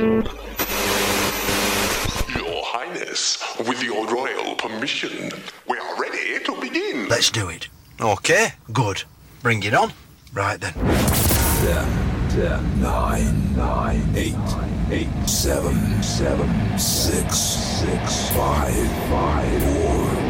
Your 0.00 0.24
Highness, 2.64 3.36
with 3.68 3.82
your 3.82 4.06
royal 4.06 4.54
permission, 4.54 5.30
we 5.68 5.76
are 5.76 6.00
ready 6.00 6.42
to 6.42 6.58
begin. 6.58 7.06
Let's 7.06 7.30
do 7.30 7.50
it. 7.50 7.68
Okay, 8.00 8.54
good. 8.72 9.02
Bring 9.42 9.62
it 9.62 9.74
on. 9.74 9.92
Right 10.32 10.58
then. 10.58 10.72
Ten, 10.72 12.30
ten, 12.30 12.80
nine, 12.80 13.54
nine, 13.54 14.02
eight, 14.16 14.34
eight, 14.90 15.28
seven, 15.28 16.02
seven, 16.02 16.78
six, 16.78 17.36
six, 17.36 18.30
five, 18.30 18.72
five, 19.10 19.62
four, 19.62 20.29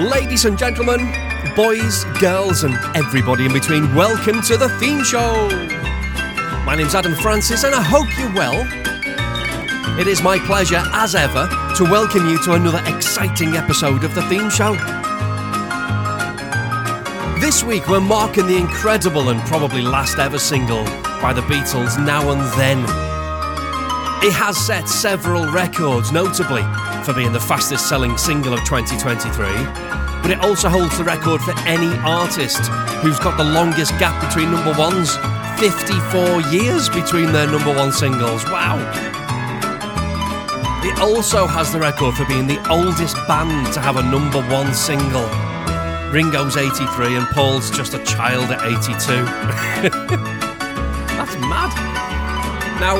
Ladies 0.00 0.46
and 0.46 0.56
gentlemen, 0.56 1.12
boys, 1.54 2.04
girls, 2.20 2.64
and 2.64 2.74
everybody 2.96 3.44
in 3.44 3.52
between, 3.52 3.94
welcome 3.94 4.40
to 4.40 4.56
the 4.56 4.70
theme 4.78 5.04
show. 5.04 5.46
My 6.64 6.74
name's 6.74 6.94
Adam 6.94 7.14
Francis, 7.16 7.64
and 7.64 7.74
I 7.74 7.82
hope 7.82 8.06
you're 8.18 8.32
well. 8.32 8.66
It 10.00 10.06
is 10.06 10.22
my 10.22 10.38
pleasure, 10.38 10.80
as 10.94 11.14
ever, 11.14 11.46
to 11.76 11.84
welcome 11.84 12.30
you 12.30 12.42
to 12.44 12.54
another 12.54 12.82
exciting 12.86 13.56
episode 13.56 14.02
of 14.02 14.14
the 14.14 14.22
theme 14.22 14.48
show. 14.48 14.72
This 17.38 17.62
week, 17.62 17.86
we're 17.86 18.00
marking 18.00 18.46
the 18.46 18.56
incredible 18.56 19.28
and 19.28 19.38
probably 19.42 19.82
last 19.82 20.18
ever 20.18 20.38
single 20.38 20.82
by 21.20 21.34
the 21.34 21.42
Beatles, 21.42 22.02
Now 22.02 22.30
and 22.30 22.40
Then. 22.58 22.78
It 24.26 24.32
has 24.32 24.56
set 24.56 24.88
several 24.88 25.52
records, 25.52 26.10
notably 26.10 26.62
for 27.04 27.14
being 27.14 27.32
the 27.32 27.40
fastest 27.40 27.88
selling 27.88 28.16
single 28.18 28.52
of 28.52 28.60
2023, 28.60 29.46
but 30.22 30.30
it 30.30 30.40
also 30.40 30.68
holds 30.68 30.96
the 30.98 31.04
record 31.04 31.40
for 31.40 31.58
any 31.60 31.96
artist 31.98 32.60
who's 33.02 33.18
got 33.18 33.36
the 33.36 33.44
longest 33.44 33.92
gap 33.98 34.20
between 34.26 34.50
number 34.50 34.72
ones 34.78 35.16
54 35.58 36.40
years 36.52 36.88
between 36.88 37.32
their 37.32 37.46
number 37.46 37.74
one 37.74 37.92
singles. 37.92 38.44
Wow! 38.46 38.78
It 40.82 40.98
also 40.98 41.46
has 41.46 41.72
the 41.72 41.78
record 41.78 42.14
for 42.14 42.24
being 42.26 42.46
the 42.46 42.58
oldest 42.70 43.16
band 43.28 43.72
to 43.74 43.80
have 43.80 43.96
a 43.96 44.02
number 44.02 44.40
one 44.48 44.72
single. 44.74 45.28
Ringo's 46.10 46.56
83 46.56 47.16
and 47.16 47.26
Paul's 47.28 47.70
just 47.70 47.94
a 47.94 48.02
child 48.04 48.50
at 48.50 48.64
82. 48.64 48.88
That's 51.16 51.36
mad. 51.36 51.70
Now, 52.80 52.96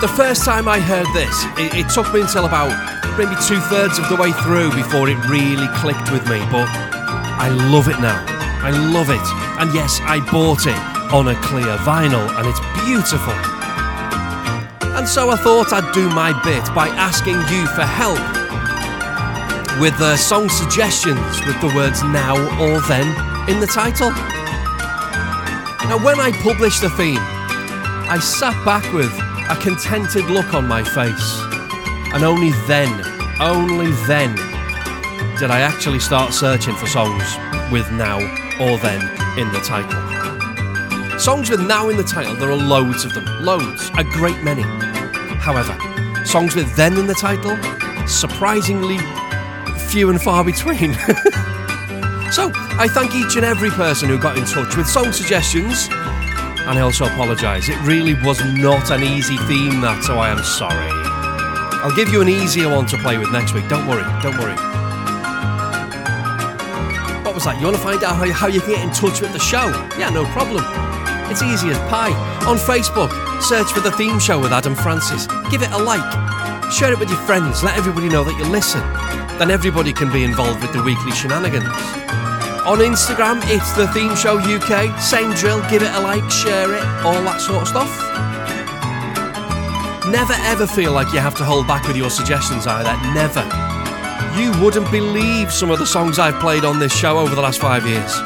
the 0.00 0.08
first 0.08 0.44
time 0.44 0.68
I 0.68 0.80
heard 0.80 1.06
this, 1.12 1.44
it, 1.58 1.84
it 1.84 1.90
took 1.90 2.12
me 2.14 2.22
until 2.22 2.46
about 2.46 2.99
maybe 3.16 3.34
two 3.46 3.60
thirds 3.72 3.98
of 3.98 4.08
the 4.08 4.16
way 4.16 4.32
through 4.44 4.74
before 4.74 5.08
it 5.08 5.16
really 5.28 5.68
clicked 5.76 6.10
with 6.10 6.26
me, 6.28 6.38
but 6.50 6.68
I 6.68 7.48
love 7.70 7.88
it 7.88 7.98
now. 8.00 8.24
I 8.62 8.70
love 8.70 9.10
it. 9.10 9.26
And 9.60 9.72
yes, 9.72 10.00
I 10.02 10.20
bought 10.30 10.66
it 10.66 10.76
on 11.12 11.28
a 11.28 11.34
clear 11.42 11.76
vinyl, 11.78 12.28
and 12.38 12.46
it's 12.46 12.60
beautiful. 12.84 13.32
And 14.96 15.08
so 15.08 15.30
I 15.30 15.36
thought 15.36 15.72
I'd 15.72 15.92
do 15.94 16.08
my 16.10 16.32
bit 16.44 16.62
by 16.74 16.88
asking 16.88 17.40
you 17.48 17.66
for 17.72 17.82
help 17.88 18.20
with 19.80 19.94
uh, 20.00 20.16
song 20.16 20.48
suggestions 20.48 21.40
with 21.46 21.58
the 21.62 21.72
words 21.74 22.02
now 22.02 22.36
or 22.60 22.80
then 22.82 23.08
in 23.48 23.60
the 23.60 23.66
title. 23.66 24.10
Now, 25.88 25.98
when 26.04 26.20
I 26.20 26.30
published 26.42 26.82
the 26.82 26.90
theme, 26.90 27.18
I 27.18 28.18
sat 28.20 28.54
back 28.64 28.84
with 28.92 29.10
a 29.48 29.56
contented 29.60 30.26
look 30.26 30.52
on 30.54 30.68
my 30.68 30.84
face, 30.84 31.49
and 32.12 32.24
only 32.24 32.50
then, 32.66 32.90
only 33.40 33.92
then, 34.06 34.34
did 35.38 35.50
I 35.50 35.60
actually 35.60 36.00
start 36.00 36.32
searching 36.34 36.74
for 36.74 36.86
songs 36.86 37.22
with 37.70 37.90
now 37.92 38.18
or 38.60 38.76
then 38.78 39.00
in 39.38 39.50
the 39.52 39.60
title. 39.60 41.18
Songs 41.18 41.50
with 41.50 41.60
now 41.66 41.88
in 41.88 41.96
the 41.96 42.04
title, 42.04 42.34
there 42.34 42.50
are 42.50 42.56
loads 42.56 43.04
of 43.04 43.14
them, 43.14 43.24
loads, 43.44 43.90
a 43.96 44.04
great 44.04 44.42
many. 44.42 44.62
However, 45.40 45.76
songs 46.24 46.54
with 46.54 46.74
then 46.76 46.98
in 46.98 47.06
the 47.06 47.14
title, 47.14 47.56
surprisingly 48.06 48.98
few 49.88 50.10
and 50.10 50.20
far 50.20 50.44
between. 50.44 50.94
so, 52.32 52.52
I 52.54 52.86
thank 52.90 53.14
each 53.14 53.36
and 53.36 53.44
every 53.44 53.70
person 53.70 54.08
who 54.08 54.18
got 54.18 54.36
in 54.36 54.44
touch 54.44 54.76
with 54.76 54.86
song 54.86 55.12
suggestions, 55.12 55.88
and 55.90 56.78
I 56.78 56.80
also 56.80 57.06
apologise. 57.06 57.68
It 57.68 57.80
really 57.82 58.14
was 58.14 58.44
not 58.54 58.90
an 58.90 59.02
easy 59.02 59.36
theme, 59.36 59.80
that, 59.80 60.04
so 60.04 60.18
I 60.18 60.30
am 60.30 60.42
sorry. 60.42 60.99
I'll 61.82 61.96
give 61.96 62.10
you 62.10 62.20
an 62.20 62.28
easier 62.28 62.68
one 62.68 62.84
to 62.86 62.98
play 62.98 63.16
with 63.16 63.32
next 63.32 63.54
week. 63.54 63.66
Don't 63.68 63.88
worry, 63.88 64.04
don't 64.20 64.36
worry. 64.36 64.52
What 67.24 67.34
was 67.34 67.44
that? 67.44 67.56
You 67.58 67.64
want 67.64 67.76
to 67.76 67.82
find 67.82 68.04
out 68.04 68.16
how 68.16 68.24
you, 68.24 68.34
how 68.34 68.48
you 68.48 68.60
can 68.60 68.72
get 68.72 68.84
in 68.84 68.92
touch 68.92 69.22
with 69.22 69.32
the 69.32 69.38
show? 69.38 69.64
Yeah, 69.96 70.10
no 70.10 70.26
problem. 70.26 70.62
It's 71.30 71.42
easy 71.42 71.70
as 71.70 71.78
pie. 71.88 72.12
On 72.44 72.58
Facebook, 72.58 73.08
search 73.40 73.72
for 73.72 73.80
the 73.80 73.92
theme 73.92 74.18
show 74.18 74.38
with 74.38 74.52
Adam 74.52 74.74
Francis. 74.74 75.26
Give 75.50 75.62
it 75.62 75.70
a 75.70 75.78
like. 75.78 76.04
Share 76.70 76.92
it 76.92 76.98
with 76.98 77.08
your 77.08 77.20
friends. 77.20 77.64
Let 77.64 77.78
everybody 77.78 78.10
know 78.10 78.24
that 78.24 78.36
you 78.36 78.44
listen. 78.52 78.80
Then 79.38 79.50
everybody 79.50 79.94
can 79.94 80.12
be 80.12 80.22
involved 80.22 80.60
with 80.60 80.74
the 80.74 80.82
weekly 80.82 81.12
shenanigans. 81.12 81.64
On 82.68 82.76
Instagram, 82.76 83.40
it's 83.48 83.72
the 83.72 83.88
Theme 83.88 84.14
Show 84.16 84.36
UK. 84.36 85.00
Same 85.00 85.32
drill, 85.32 85.62
give 85.70 85.82
it 85.82 85.90
a 85.94 86.00
like, 86.00 86.28
share 86.30 86.74
it, 86.74 86.84
all 87.06 87.24
that 87.24 87.40
sort 87.40 87.62
of 87.62 87.68
stuff. 87.68 88.29
Never 90.10 90.32
ever 90.32 90.66
feel 90.66 90.90
like 90.92 91.12
you 91.12 91.20
have 91.20 91.36
to 91.36 91.44
hold 91.44 91.68
back 91.68 91.86
with 91.86 91.96
your 91.96 92.10
suggestions 92.10 92.66
either. 92.66 92.90
Never. 93.14 93.46
You 94.36 94.50
wouldn't 94.60 94.90
believe 94.90 95.52
some 95.52 95.70
of 95.70 95.78
the 95.78 95.86
songs 95.86 96.18
I've 96.18 96.40
played 96.40 96.64
on 96.64 96.80
this 96.80 96.92
show 96.92 97.18
over 97.18 97.36
the 97.36 97.40
last 97.40 97.60
five 97.60 97.86
years. 97.86 98.18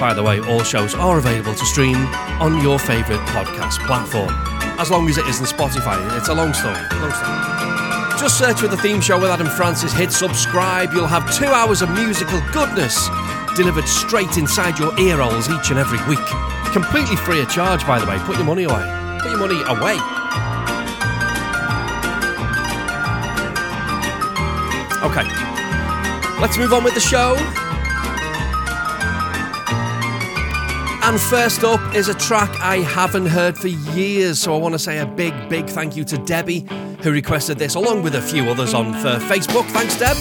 By 0.00 0.14
the 0.14 0.22
way, 0.22 0.40
all 0.40 0.64
shows 0.64 0.94
are 0.94 1.18
available 1.18 1.54
to 1.54 1.64
stream 1.66 1.96
on 2.40 2.60
your 2.60 2.80
favourite 2.80 3.24
podcast 3.28 3.86
platform. 3.86 4.30
As 4.80 4.90
long 4.90 5.08
as 5.08 5.16
it 5.16 5.26
isn't 5.26 5.46
Spotify, 5.46 5.96
it's 6.18 6.28
a 6.28 6.34
long 6.34 6.52
story. 6.52 6.74
Long 6.74 7.12
story. 7.12 8.18
Just 8.18 8.36
search 8.36 8.58
for 8.58 8.66
the 8.66 8.76
theme 8.76 9.00
show 9.00 9.20
with 9.20 9.30
Adam 9.30 9.46
Francis, 9.46 9.92
hit 9.92 10.10
subscribe. 10.10 10.92
You'll 10.92 11.06
have 11.06 11.32
two 11.36 11.46
hours 11.46 11.82
of 11.82 11.90
musical 11.90 12.40
goodness 12.52 13.08
delivered 13.54 13.86
straight 13.86 14.36
inside 14.38 14.78
your 14.80 14.98
ear 14.98 15.18
holes 15.18 15.48
each 15.48 15.70
and 15.70 15.78
every 15.78 16.02
week. 16.08 16.26
Completely 16.72 17.14
free 17.14 17.40
of 17.40 17.48
charge, 17.48 17.86
by 17.86 18.00
the 18.00 18.06
way. 18.06 18.18
Put 18.20 18.36
your 18.36 18.44
money 18.44 18.64
away. 18.64 19.18
Put 19.22 19.30
your 19.30 19.38
money 19.38 19.62
away. 19.68 20.23
Okay, 25.04 25.24
let's 26.40 26.56
move 26.56 26.72
on 26.72 26.82
with 26.82 26.94
the 26.94 27.00
show. 27.00 27.36
And 31.06 31.20
first 31.20 31.62
up 31.62 31.94
is 31.94 32.08
a 32.08 32.14
track 32.14 32.48
I 32.60 32.78
haven't 32.78 33.26
heard 33.26 33.58
for 33.58 33.68
years, 33.68 34.38
so 34.38 34.54
I 34.54 34.58
want 34.58 34.72
to 34.72 34.78
say 34.78 35.00
a 35.00 35.06
big, 35.06 35.34
big 35.50 35.66
thank 35.66 35.94
you 35.94 36.04
to 36.04 36.16
Debbie, 36.16 36.66
who 37.02 37.12
requested 37.12 37.58
this, 37.58 37.74
along 37.74 38.02
with 38.02 38.14
a 38.14 38.22
few 38.22 38.48
others 38.48 38.72
on 38.72 38.94
for 38.94 39.18
Facebook. 39.26 39.66
Thanks, 39.72 39.98
Deb. 39.98 40.16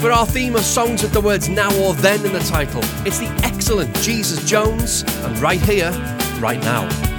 For 0.00 0.10
our 0.10 0.26
theme 0.26 0.56
of 0.56 0.62
songs 0.62 1.02
with 1.02 1.12
the 1.12 1.20
words 1.20 1.48
now 1.48 1.72
or 1.80 1.94
then 1.94 2.26
in 2.26 2.32
the 2.32 2.40
title, 2.40 2.80
it's 3.06 3.20
the 3.20 3.28
excellent 3.44 3.94
Jesus 3.98 4.44
Jones, 4.50 5.04
and 5.24 5.38
right 5.38 5.60
here, 5.60 5.92
right 6.40 6.60
now. 6.60 7.15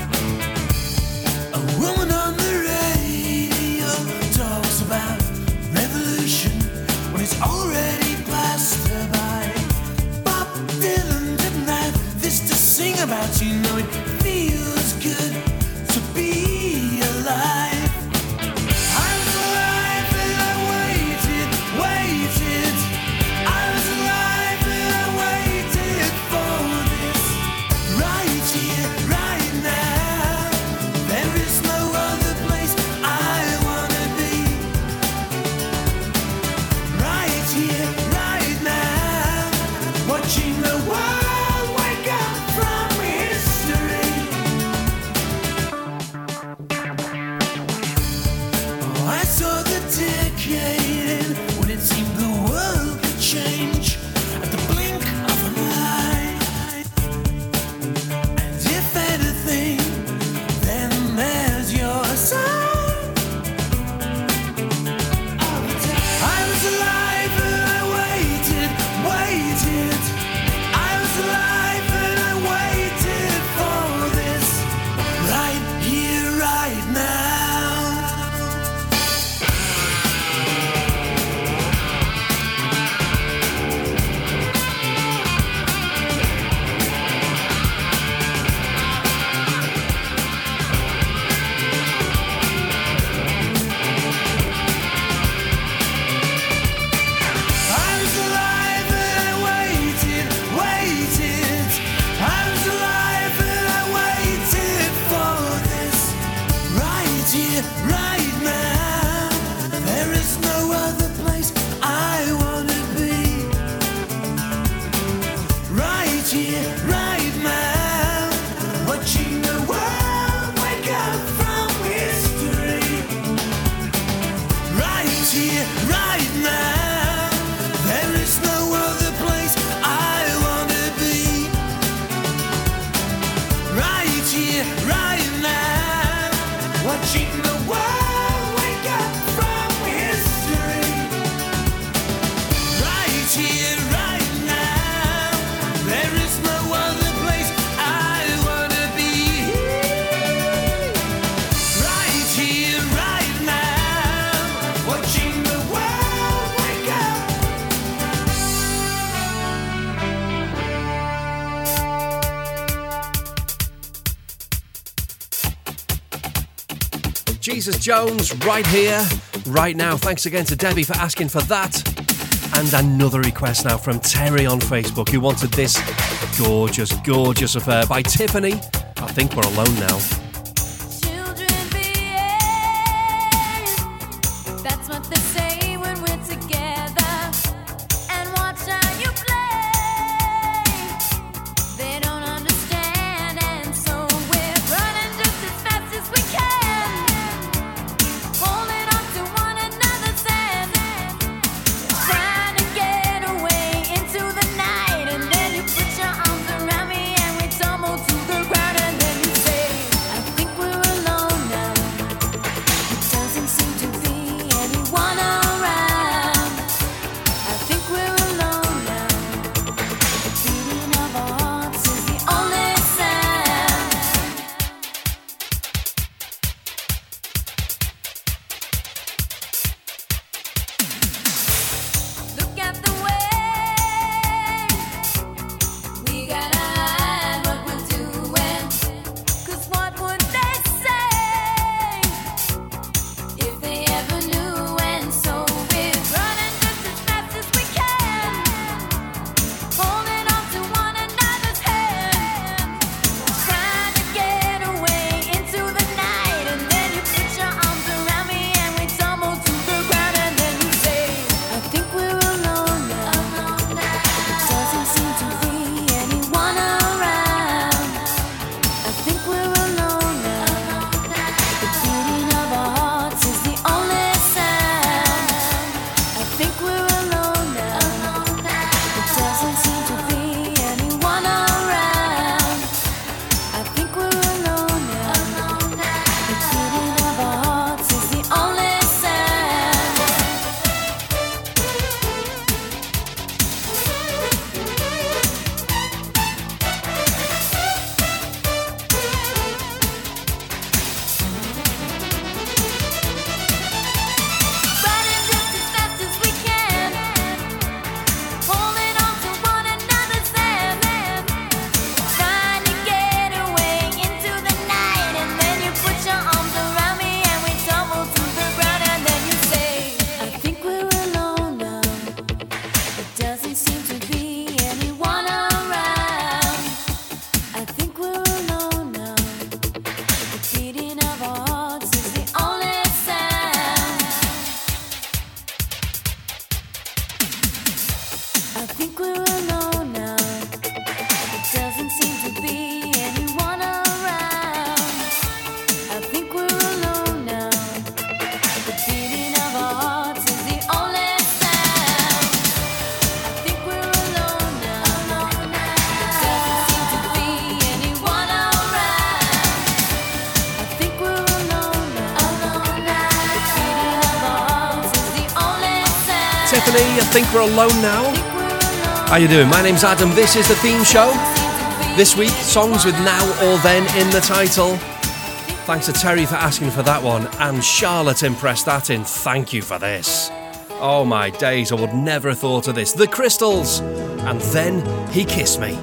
Jesus 167.67 167.83
Jones, 167.83 168.33
right 168.45 168.65
here, 168.67 169.05
right 169.47 169.75
now. 169.75 169.97
Thanks 169.97 170.25
again 170.25 170.45
to 170.45 170.55
Debbie 170.55 170.83
for 170.83 170.93
asking 170.93 171.27
for 171.27 171.41
that. 171.41 171.85
And 172.57 172.73
another 172.73 173.19
request 173.19 173.65
now 173.65 173.75
from 173.75 173.99
Terry 173.99 174.45
on 174.45 174.61
Facebook, 174.61 175.09
who 175.09 175.19
wanted 175.19 175.51
this 175.51 175.77
gorgeous, 176.39 176.93
gorgeous 177.01 177.55
affair 177.55 177.85
by 177.85 178.03
Tiffany. 178.03 178.53
I 178.53 179.07
think 179.11 179.35
we're 179.35 179.43
alone 179.43 179.75
now. 179.81 180.16
Think 367.17 367.33
We're 367.33 367.41
Alone 367.41 367.81
Now. 367.81 368.13
How 369.07 369.15
you 369.15 369.27
doing? 369.27 369.49
My 369.49 369.63
name's 369.63 369.83
Adam. 369.83 370.11
This 370.11 370.35
is 370.35 370.47
the 370.47 370.55
theme 370.57 370.83
show. 370.83 371.09
This 371.95 372.15
week, 372.15 372.29
songs 372.29 372.85
with 372.85 372.93
now 372.99 373.25
or 373.43 373.57
then 373.63 373.81
in 373.97 374.07
the 374.11 374.19
title. 374.19 374.75
Thanks 375.65 375.87
to 375.87 375.93
Terry 375.93 376.27
for 376.27 376.35
asking 376.35 376.69
for 376.69 376.83
that 376.83 377.01
one, 377.01 377.25
and 377.39 377.63
Charlotte 377.63 378.21
impressed 378.21 378.67
that 378.67 378.91
in 378.91 379.03
thank 379.03 379.51
you 379.51 379.63
for 379.63 379.79
this. 379.79 380.29
Oh 380.79 381.05
my 381.05 381.31
days, 381.31 381.71
I 381.71 381.75
would 381.81 381.95
never 381.95 382.29
have 382.29 382.37
thought 382.37 382.67
of 382.67 382.75
this. 382.75 382.93
The 382.93 383.07
Crystals, 383.07 383.79
and 383.79 384.39
then 384.39 385.09
he 385.09 385.25
kissed 385.25 385.59
me. 385.59 385.75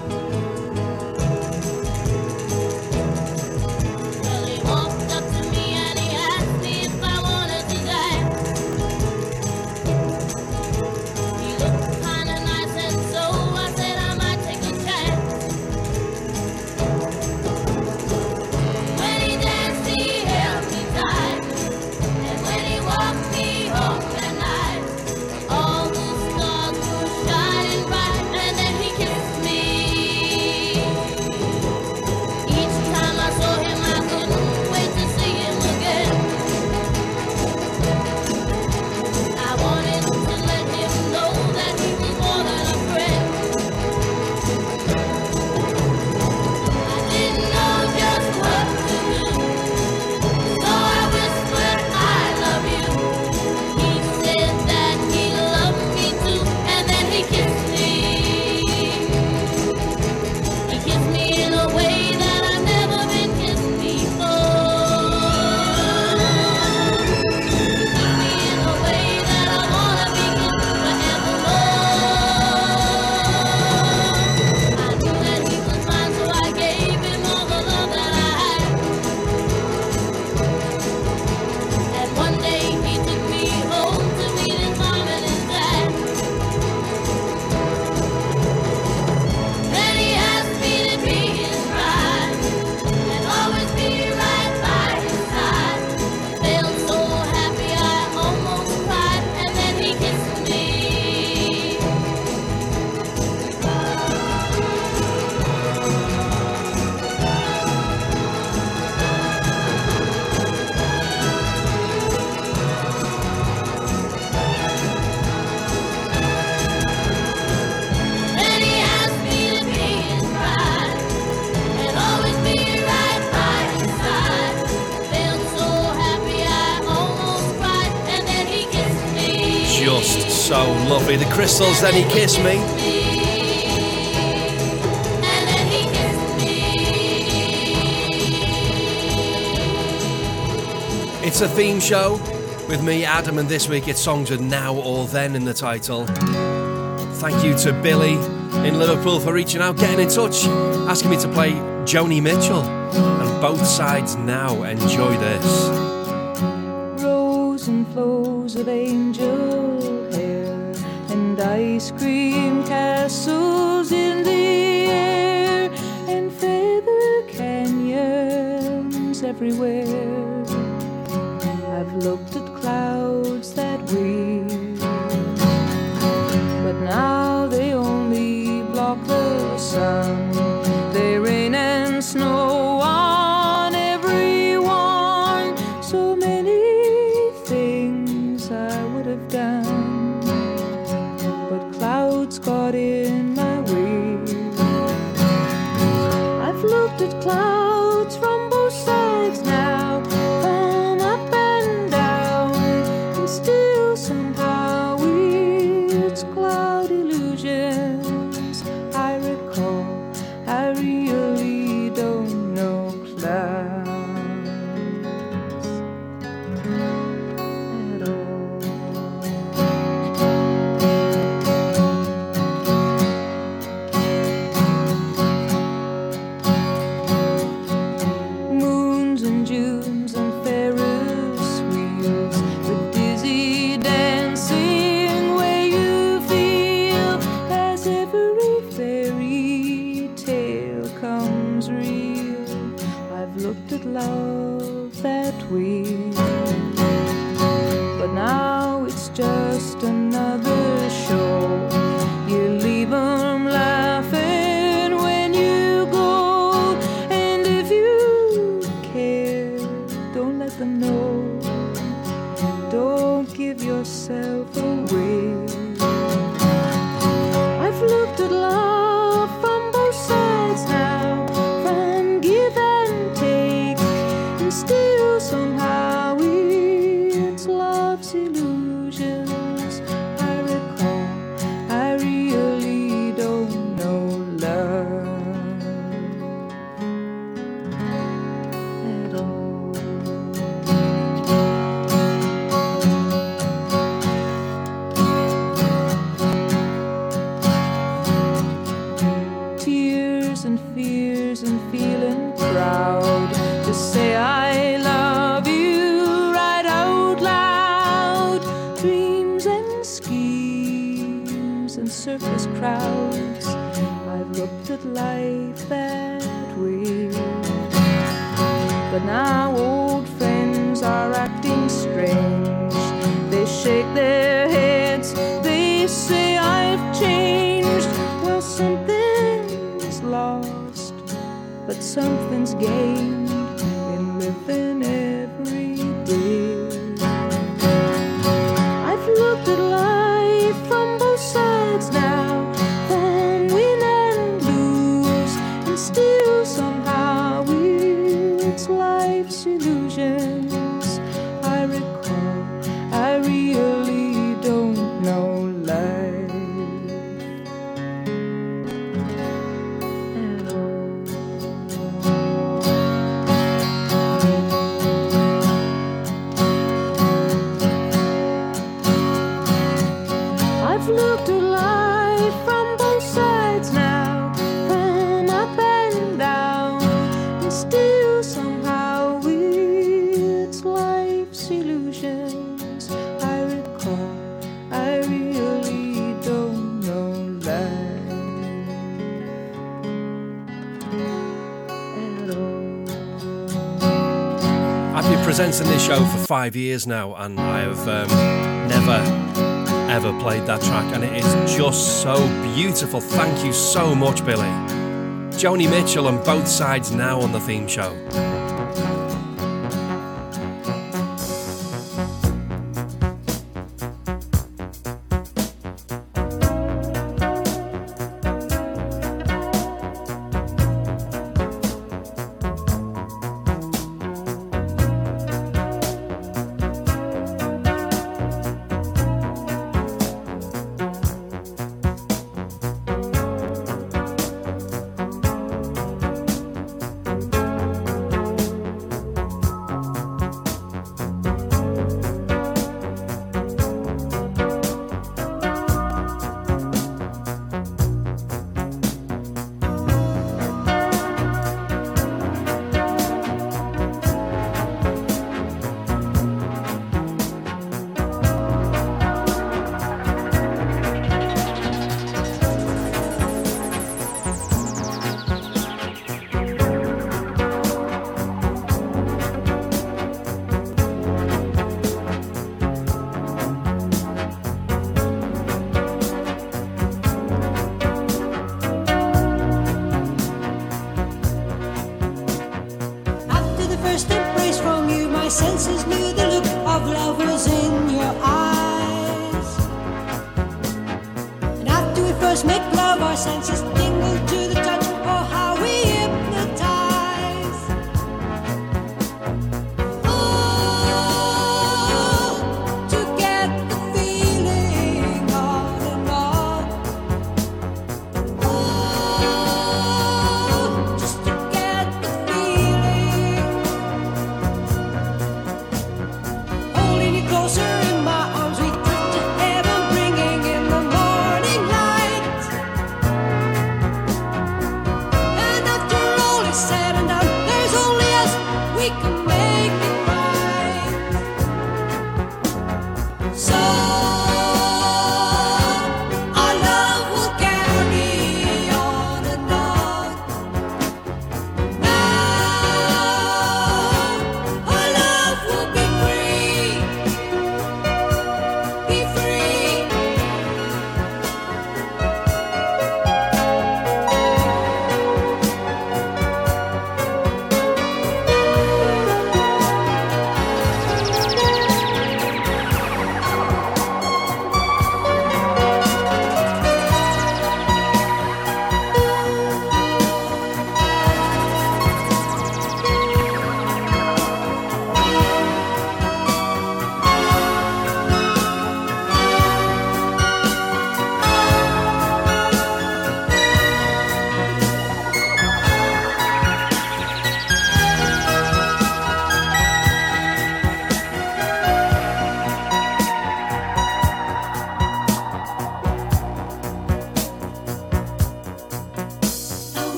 crystals, 131.45 131.83
then 131.83 131.93
he 131.93 132.03
kissed 132.05 132.39
me. 132.39 132.55
It's 141.23 141.43
a 141.43 141.49
theme 141.51 141.81
show 141.81 142.15
with 142.67 142.83
me, 142.83 143.05
Adam, 143.05 143.37
and 143.37 143.47
this 143.47 143.69
week 143.69 143.89
it's 143.89 144.01
songs 144.01 144.31
with 144.31 144.41
now 144.41 144.75
or 144.75 145.07
then 145.07 145.37
in 145.37 145.45
the 145.45 145.53
title. 145.53 146.07
Thank 147.17 147.45
you 147.45 147.55
to 147.59 147.75
Billy 147.83 148.15
in 148.67 148.79
Liverpool 148.79 149.21
for 149.21 149.35
reaching 149.35 149.61
out, 149.61 149.77
getting 149.77 150.01
in 150.01 150.09
touch, 150.09 150.47
asking 150.89 151.11
me 151.11 151.21
to 151.21 151.29
play 151.29 151.53
Joni 151.85 152.23
Mitchell. 152.23 152.63
And 152.63 153.43
both 153.43 153.67
sides 153.67 154.17
now 154.17 154.63
enjoy 154.63 155.15
this. 155.19 155.94
five 396.35 396.57
years 396.57 396.85
now, 396.85 397.15
and 397.15 397.39
I 397.39 397.61
have 397.61 397.87
um, 397.87 398.09
never 398.69 398.99
ever 399.89 400.13
played 400.21 400.45
that 400.47 400.61
track, 400.63 400.93
and 400.93 401.05
it 401.05 401.13
is 401.13 401.57
just 401.57 402.03
so 402.03 402.17
beautiful. 402.57 403.01
Thank 403.01 403.45
you 403.45 403.53
so 403.53 403.95
much, 403.95 404.27
Billy. 404.27 404.51
Joni 405.39 405.71
Mitchell 405.71 406.09
on 406.09 406.17
both 406.25 406.49
sides 406.49 406.91
now 406.91 407.21
on 407.21 407.31
the 407.31 407.39
theme 407.39 407.69
show. 407.69 408.34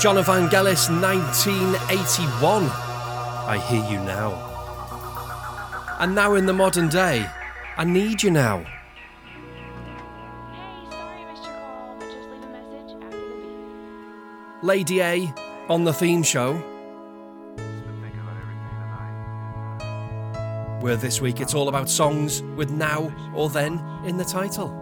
Jon 0.00 0.16
and 0.16 0.26
Vangelis 0.26 0.88
1981. 0.88 2.62
I 2.64 3.58
hear 3.68 3.84
you 3.84 3.98
now. 3.98 4.32
And 6.00 6.14
now 6.14 6.36
in 6.36 6.46
the 6.46 6.54
modern 6.54 6.88
day, 6.88 7.28
I 7.76 7.84
need 7.84 8.22
you 8.22 8.30
now. 8.30 8.64
Lady 14.62 15.02
A 15.02 15.34
on 15.68 15.84
the 15.84 15.92
theme 15.92 16.22
show. 16.22 16.54
Where 20.80 20.96
this 20.96 21.20
week 21.20 21.42
it's 21.42 21.52
all 21.52 21.68
about 21.68 21.90
songs 21.90 22.40
with 22.56 22.70
now 22.70 23.12
or 23.34 23.50
then 23.50 23.78
in 24.06 24.16
the 24.16 24.24
title. 24.24 24.79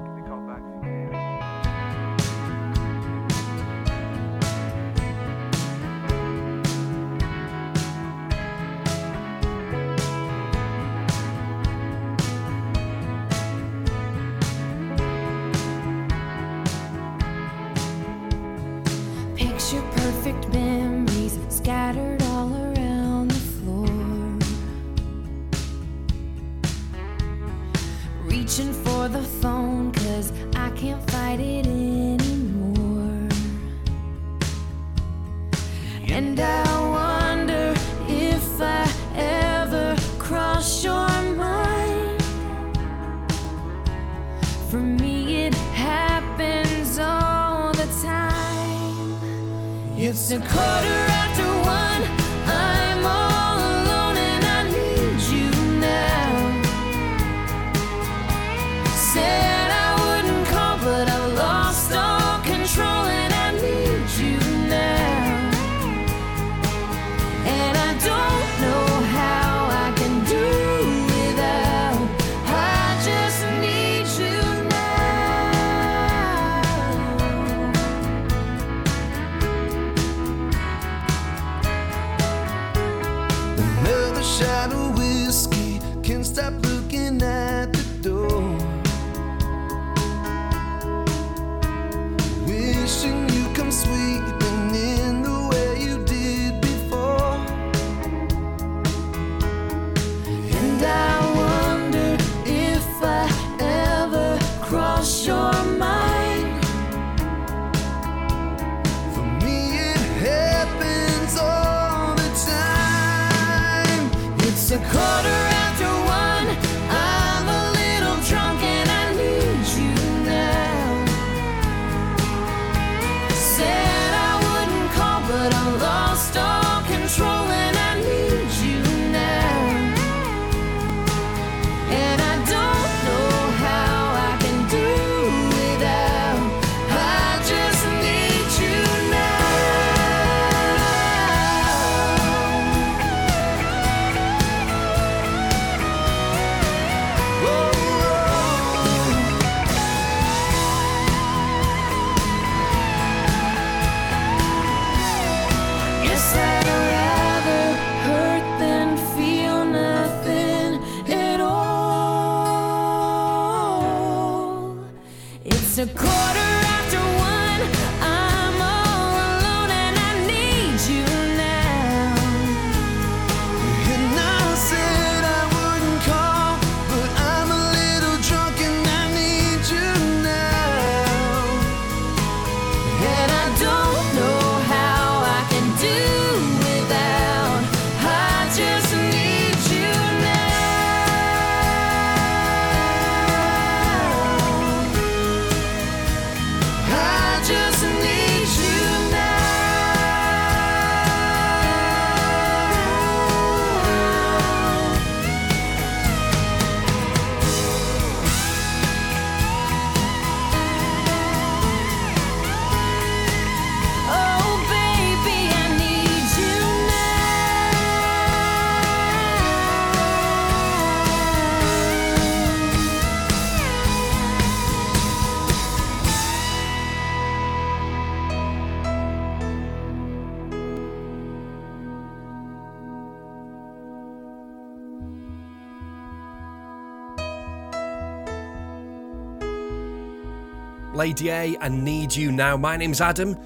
Lady 240.99 241.31
A 241.31 241.57
and 241.61 241.85
Need 241.85 242.17
You 242.17 242.33
Now. 242.33 242.57
My 242.57 242.77
name's 242.77 243.01
Adam. 243.01 243.37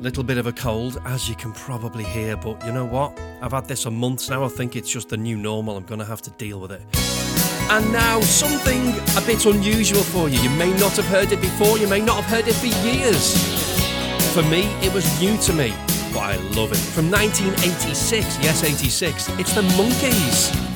Little 0.00 0.24
bit 0.24 0.38
of 0.38 0.46
a 0.46 0.52
cold, 0.52 0.98
as 1.04 1.28
you 1.28 1.34
can 1.34 1.52
probably 1.52 2.04
hear, 2.04 2.38
but 2.38 2.64
you 2.64 2.72
know 2.72 2.86
what? 2.86 3.20
I've 3.42 3.52
had 3.52 3.66
this 3.66 3.84
a 3.84 3.90
month 3.90 4.30
now. 4.30 4.44
I 4.44 4.48
think 4.48 4.76
it's 4.76 4.90
just 4.90 5.10
the 5.10 5.16
new 5.18 5.36
normal. 5.36 5.76
I'm 5.76 5.84
going 5.84 5.98
to 5.98 6.06
have 6.06 6.22
to 6.22 6.30
deal 6.30 6.58
with 6.58 6.72
it. 6.72 6.80
And 7.70 7.92
now, 7.92 8.22
something 8.22 8.94
a 9.14 9.26
bit 9.26 9.44
unusual 9.44 10.02
for 10.04 10.30
you. 10.30 10.40
You 10.40 10.48
may 10.48 10.72
not 10.78 10.92
have 10.92 11.04
heard 11.04 11.32
it 11.32 11.42
before, 11.42 11.76
you 11.76 11.86
may 11.86 12.00
not 12.00 12.24
have 12.24 12.32
heard 12.32 12.48
it 12.48 12.54
for 12.54 12.64
years. 12.88 13.34
For 14.32 14.42
me, 14.44 14.62
it 14.82 14.94
was 14.94 15.04
new 15.20 15.36
to 15.36 15.52
me, 15.52 15.74
but 16.14 16.20
I 16.20 16.36
love 16.54 16.72
it. 16.72 16.78
From 16.78 17.10
1986, 17.10 18.38
yes, 18.42 18.64
86, 18.64 19.28
it's 19.38 19.54
the 19.54 19.60
Monkees. 19.60 20.75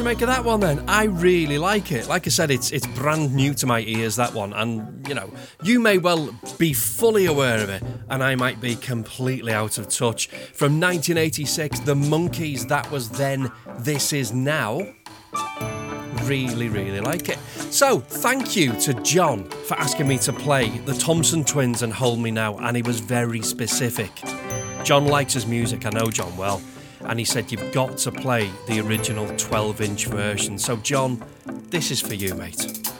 You 0.00 0.04
make 0.04 0.22
of 0.22 0.28
that 0.28 0.46
one 0.46 0.60
then? 0.60 0.82
I 0.88 1.04
really 1.04 1.58
like 1.58 1.92
it. 1.92 2.08
Like 2.08 2.26
I 2.26 2.30
said, 2.30 2.50
it's 2.50 2.70
it's 2.70 2.86
brand 2.86 3.34
new 3.34 3.52
to 3.52 3.66
my 3.66 3.80
ears 3.80 4.16
that 4.16 4.32
one, 4.32 4.54
and 4.54 5.06
you 5.06 5.14
know, 5.14 5.30
you 5.62 5.78
may 5.78 5.98
well 5.98 6.34
be 6.56 6.72
fully 6.72 7.26
aware 7.26 7.62
of 7.62 7.68
it, 7.68 7.82
and 8.08 8.24
I 8.24 8.34
might 8.34 8.62
be 8.62 8.76
completely 8.76 9.52
out 9.52 9.76
of 9.76 9.90
touch. 9.90 10.28
From 10.28 10.80
1986, 10.80 11.80
The 11.80 11.94
Monkees. 11.94 12.66
That 12.66 12.90
was 12.90 13.10
then. 13.10 13.52
This 13.80 14.14
is 14.14 14.32
now. 14.32 14.80
Really, 16.22 16.70
really 16.70 17.00
like 17.00 17.28
it. 17.28 17.38
So, 17.70 18.00
thank 18.00 18.56
you 18.56 18.72
to 18.80 18.94
John 19.02 19.50
for 19.50 19.74
asking 19.74 20.08
me 20.08 20.16
to 20.20 20.32
play 20.32 20.70
the 20.78 20.94
Thompson 20.94 21.44
Twins 21.44 21.82
and 21.82 21.92
Hold 21.92 22.20
Me 22.20 22.30
Now, 22.30 22.56
and 22.56 22.74
he 22.74 22.82
was 22.82 23.00
very 23.00 23.42
specific. 23.42 24.12
John 24.82 25.08
likes 25.08 25.34
his 25.34 25.46
music, 25.46 25.84
I 25.84 25.90
know 25.90 26.06
John 26.06 26.34
well, 26.38 26.62
and 27.00 27.18
he 27.18 27.24
said 27.24 27.50
you've 27.50 27.72
got 27.72 27.98
to 27.98 28.12
play 28.12 28.50
the 28.66 28.80
original 28.80 29.26
12 29.36 29.80
inch 29.80 30.06
version. 30.06 30.58
So, 30.58 30.76
John, 30.76 31.22
this 31.70 31.90
is 31.90 32.00
for 32.00 32.14
you, 32.14 32.34
mate. 32.34 32.90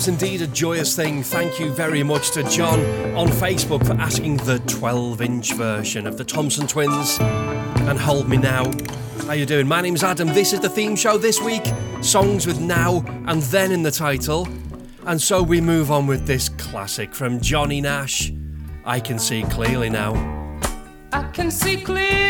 was 0.00 0.08
indeed 0.08 0.40
a 0.40 0.46
joyous 0.46 0.96
thing. 0.96 1.22
Thank 1.22 1.60
you 1.60 1.70
very 1.70 2.02
much 2.02 2.30
to 2.30 2.42
John 2.44 2.80
on 3.14 3.28
Facebook 3.28 3.86
for 3.86 3.92
asking 4.00 4.38
the 4.38 4.58
12 4.60 5.20
inch 5.20 5.52
version 5.52 6.06
of 6.06 6.16
the 6.16 6.24
Thompson 6.24 6.66
Twins 6.66 7.18
and 7.20 7.98
Hold 7.98 8.26
Me 8.26 8.38
Now. 8.38 8.64
How 9.26 9.34
you 9.34 9.44
doing? 9.44 9.68
My 9.68 9.82
name's 9.82 10.02
Adam. 10.02 10.28
This 10.28 10.54
is 10.54 10.60
the 10.60 10.70
theme 10.70 10.96
show 10.96 11.18
this 11.18 11.38
week. 11.42 11.66
Songs 12.00 12.46
with 12.46 12.60
now 12.60 13.04
and 13.26 13.42
then 13.42 13.72
in 13.72 13.82
the 13.82 13.90
title. 13.90 14.48
And 15.04 15.20
so 15.20 15.42
we 15.42 15.60
move 15.60 15.90
on 15.90 16.06
with 16.06 16.26
this 16.26 16.48
classic 16.48 17.14
from 17.14 17.38
Johnny 17.38 17.82
Nash. 17.82 18.32
I 18.86 19.00
can 19.00 19.18
see 19.18 19.42
clearly 19.42 19.90
now. 19.90 20.14
I 21.12 21.24
can 21.24 21.50
see 21.50 21.76
clearly. 21.76 22.29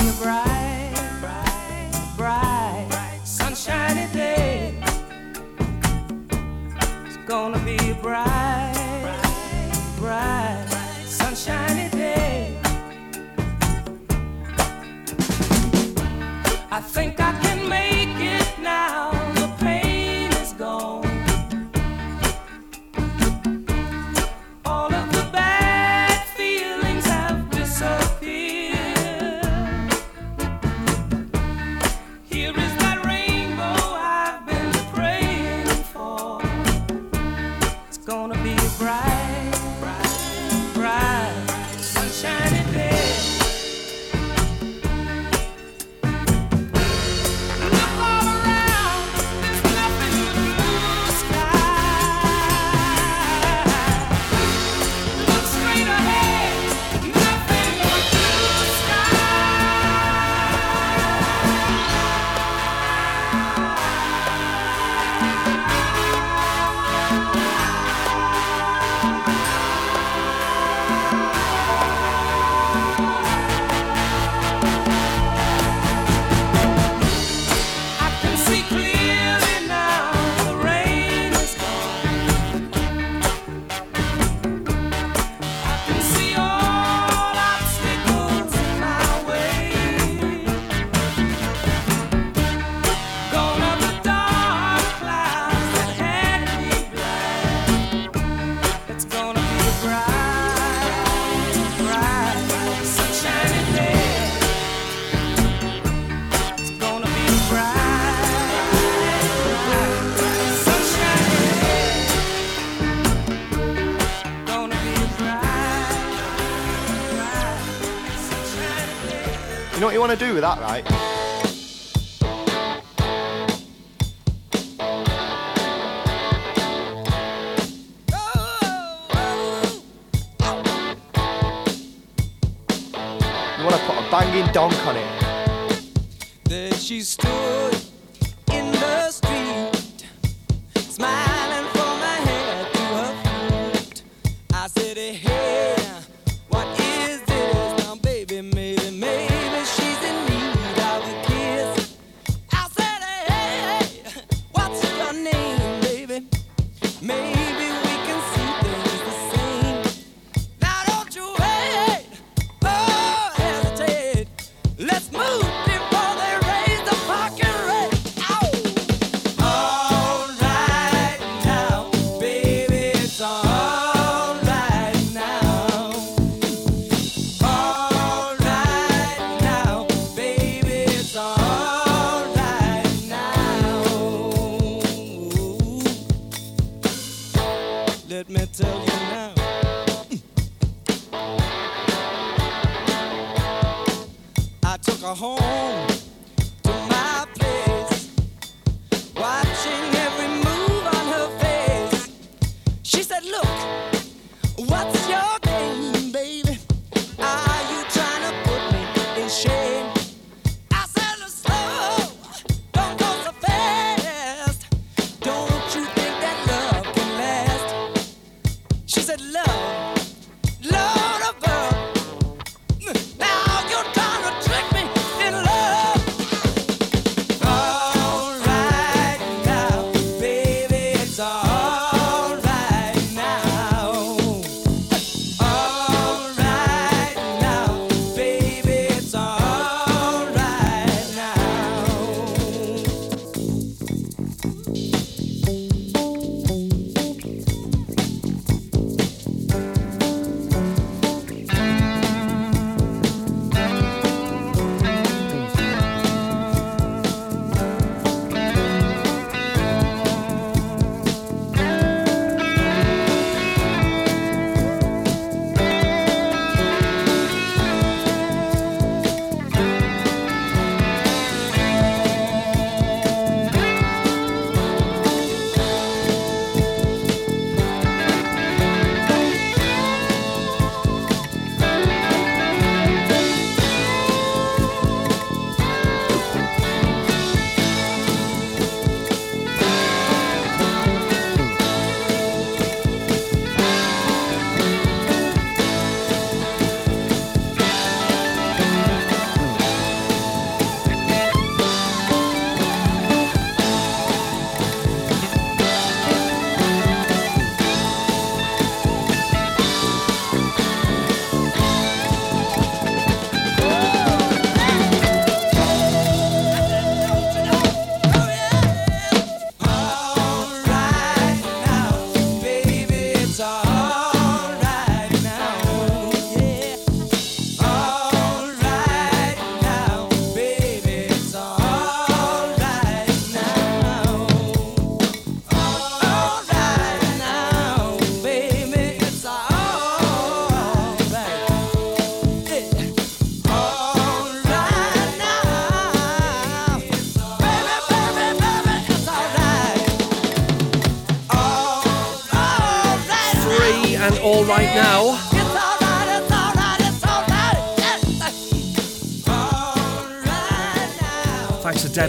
want 120.01 120.19
to 120.19 120.25
do 120.25 120.33
with 120.33 120.41
that, 120.41 120.59
right? 120.59 121.00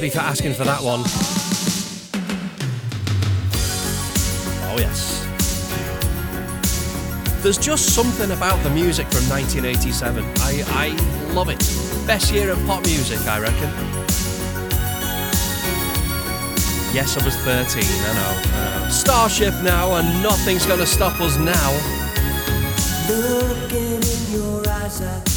Debbie 0.03 0.11
for 0.11 0.19
asking 0.19 0.53
for 0.55 0.65
that 0.65 0.83
one. 0.83 1.03
Oh, 4.67 4.77
yes. 4.77 5.23
There's 7.41 7.57
just 7.57 7.95
something 7.95 8.33
about 8.33 8.61
the 8.65 8.71
music 8.71 9.07
from 9.13 9.29
1987. 9.29 10.25
I, 10.39 10.65
I 10.71 11.33
love 11.35 11.51
it. 11.51 11.61
Best 12.05 12.33
year 12.33 12.51
of 12.51 12.59
pop 12.67 12.85
music, 12.85 13.21
I 13.29 13.39
reckon. 13.39 13.71
Yes, 16.93 17.17
I 17.17 17.25
was 17.25 17.37
13, 17.37 17.85
I 17.85 18.13
know. 18.19 18.87
I. 18.87 18.89
Starship 18.91 19.55
now, 19.63 19.95
and 19.95 20.21
nothing's 20.21 20.67
gonna 20.67 20.85
stop 20.85 21.21
us 21.21 21.37
now. 21.39 21.71
Looking 23.09 24.03
in 24.03 24.33
your 24.33 24.69
eyes, 24.69 25.01
I 25.01 25.32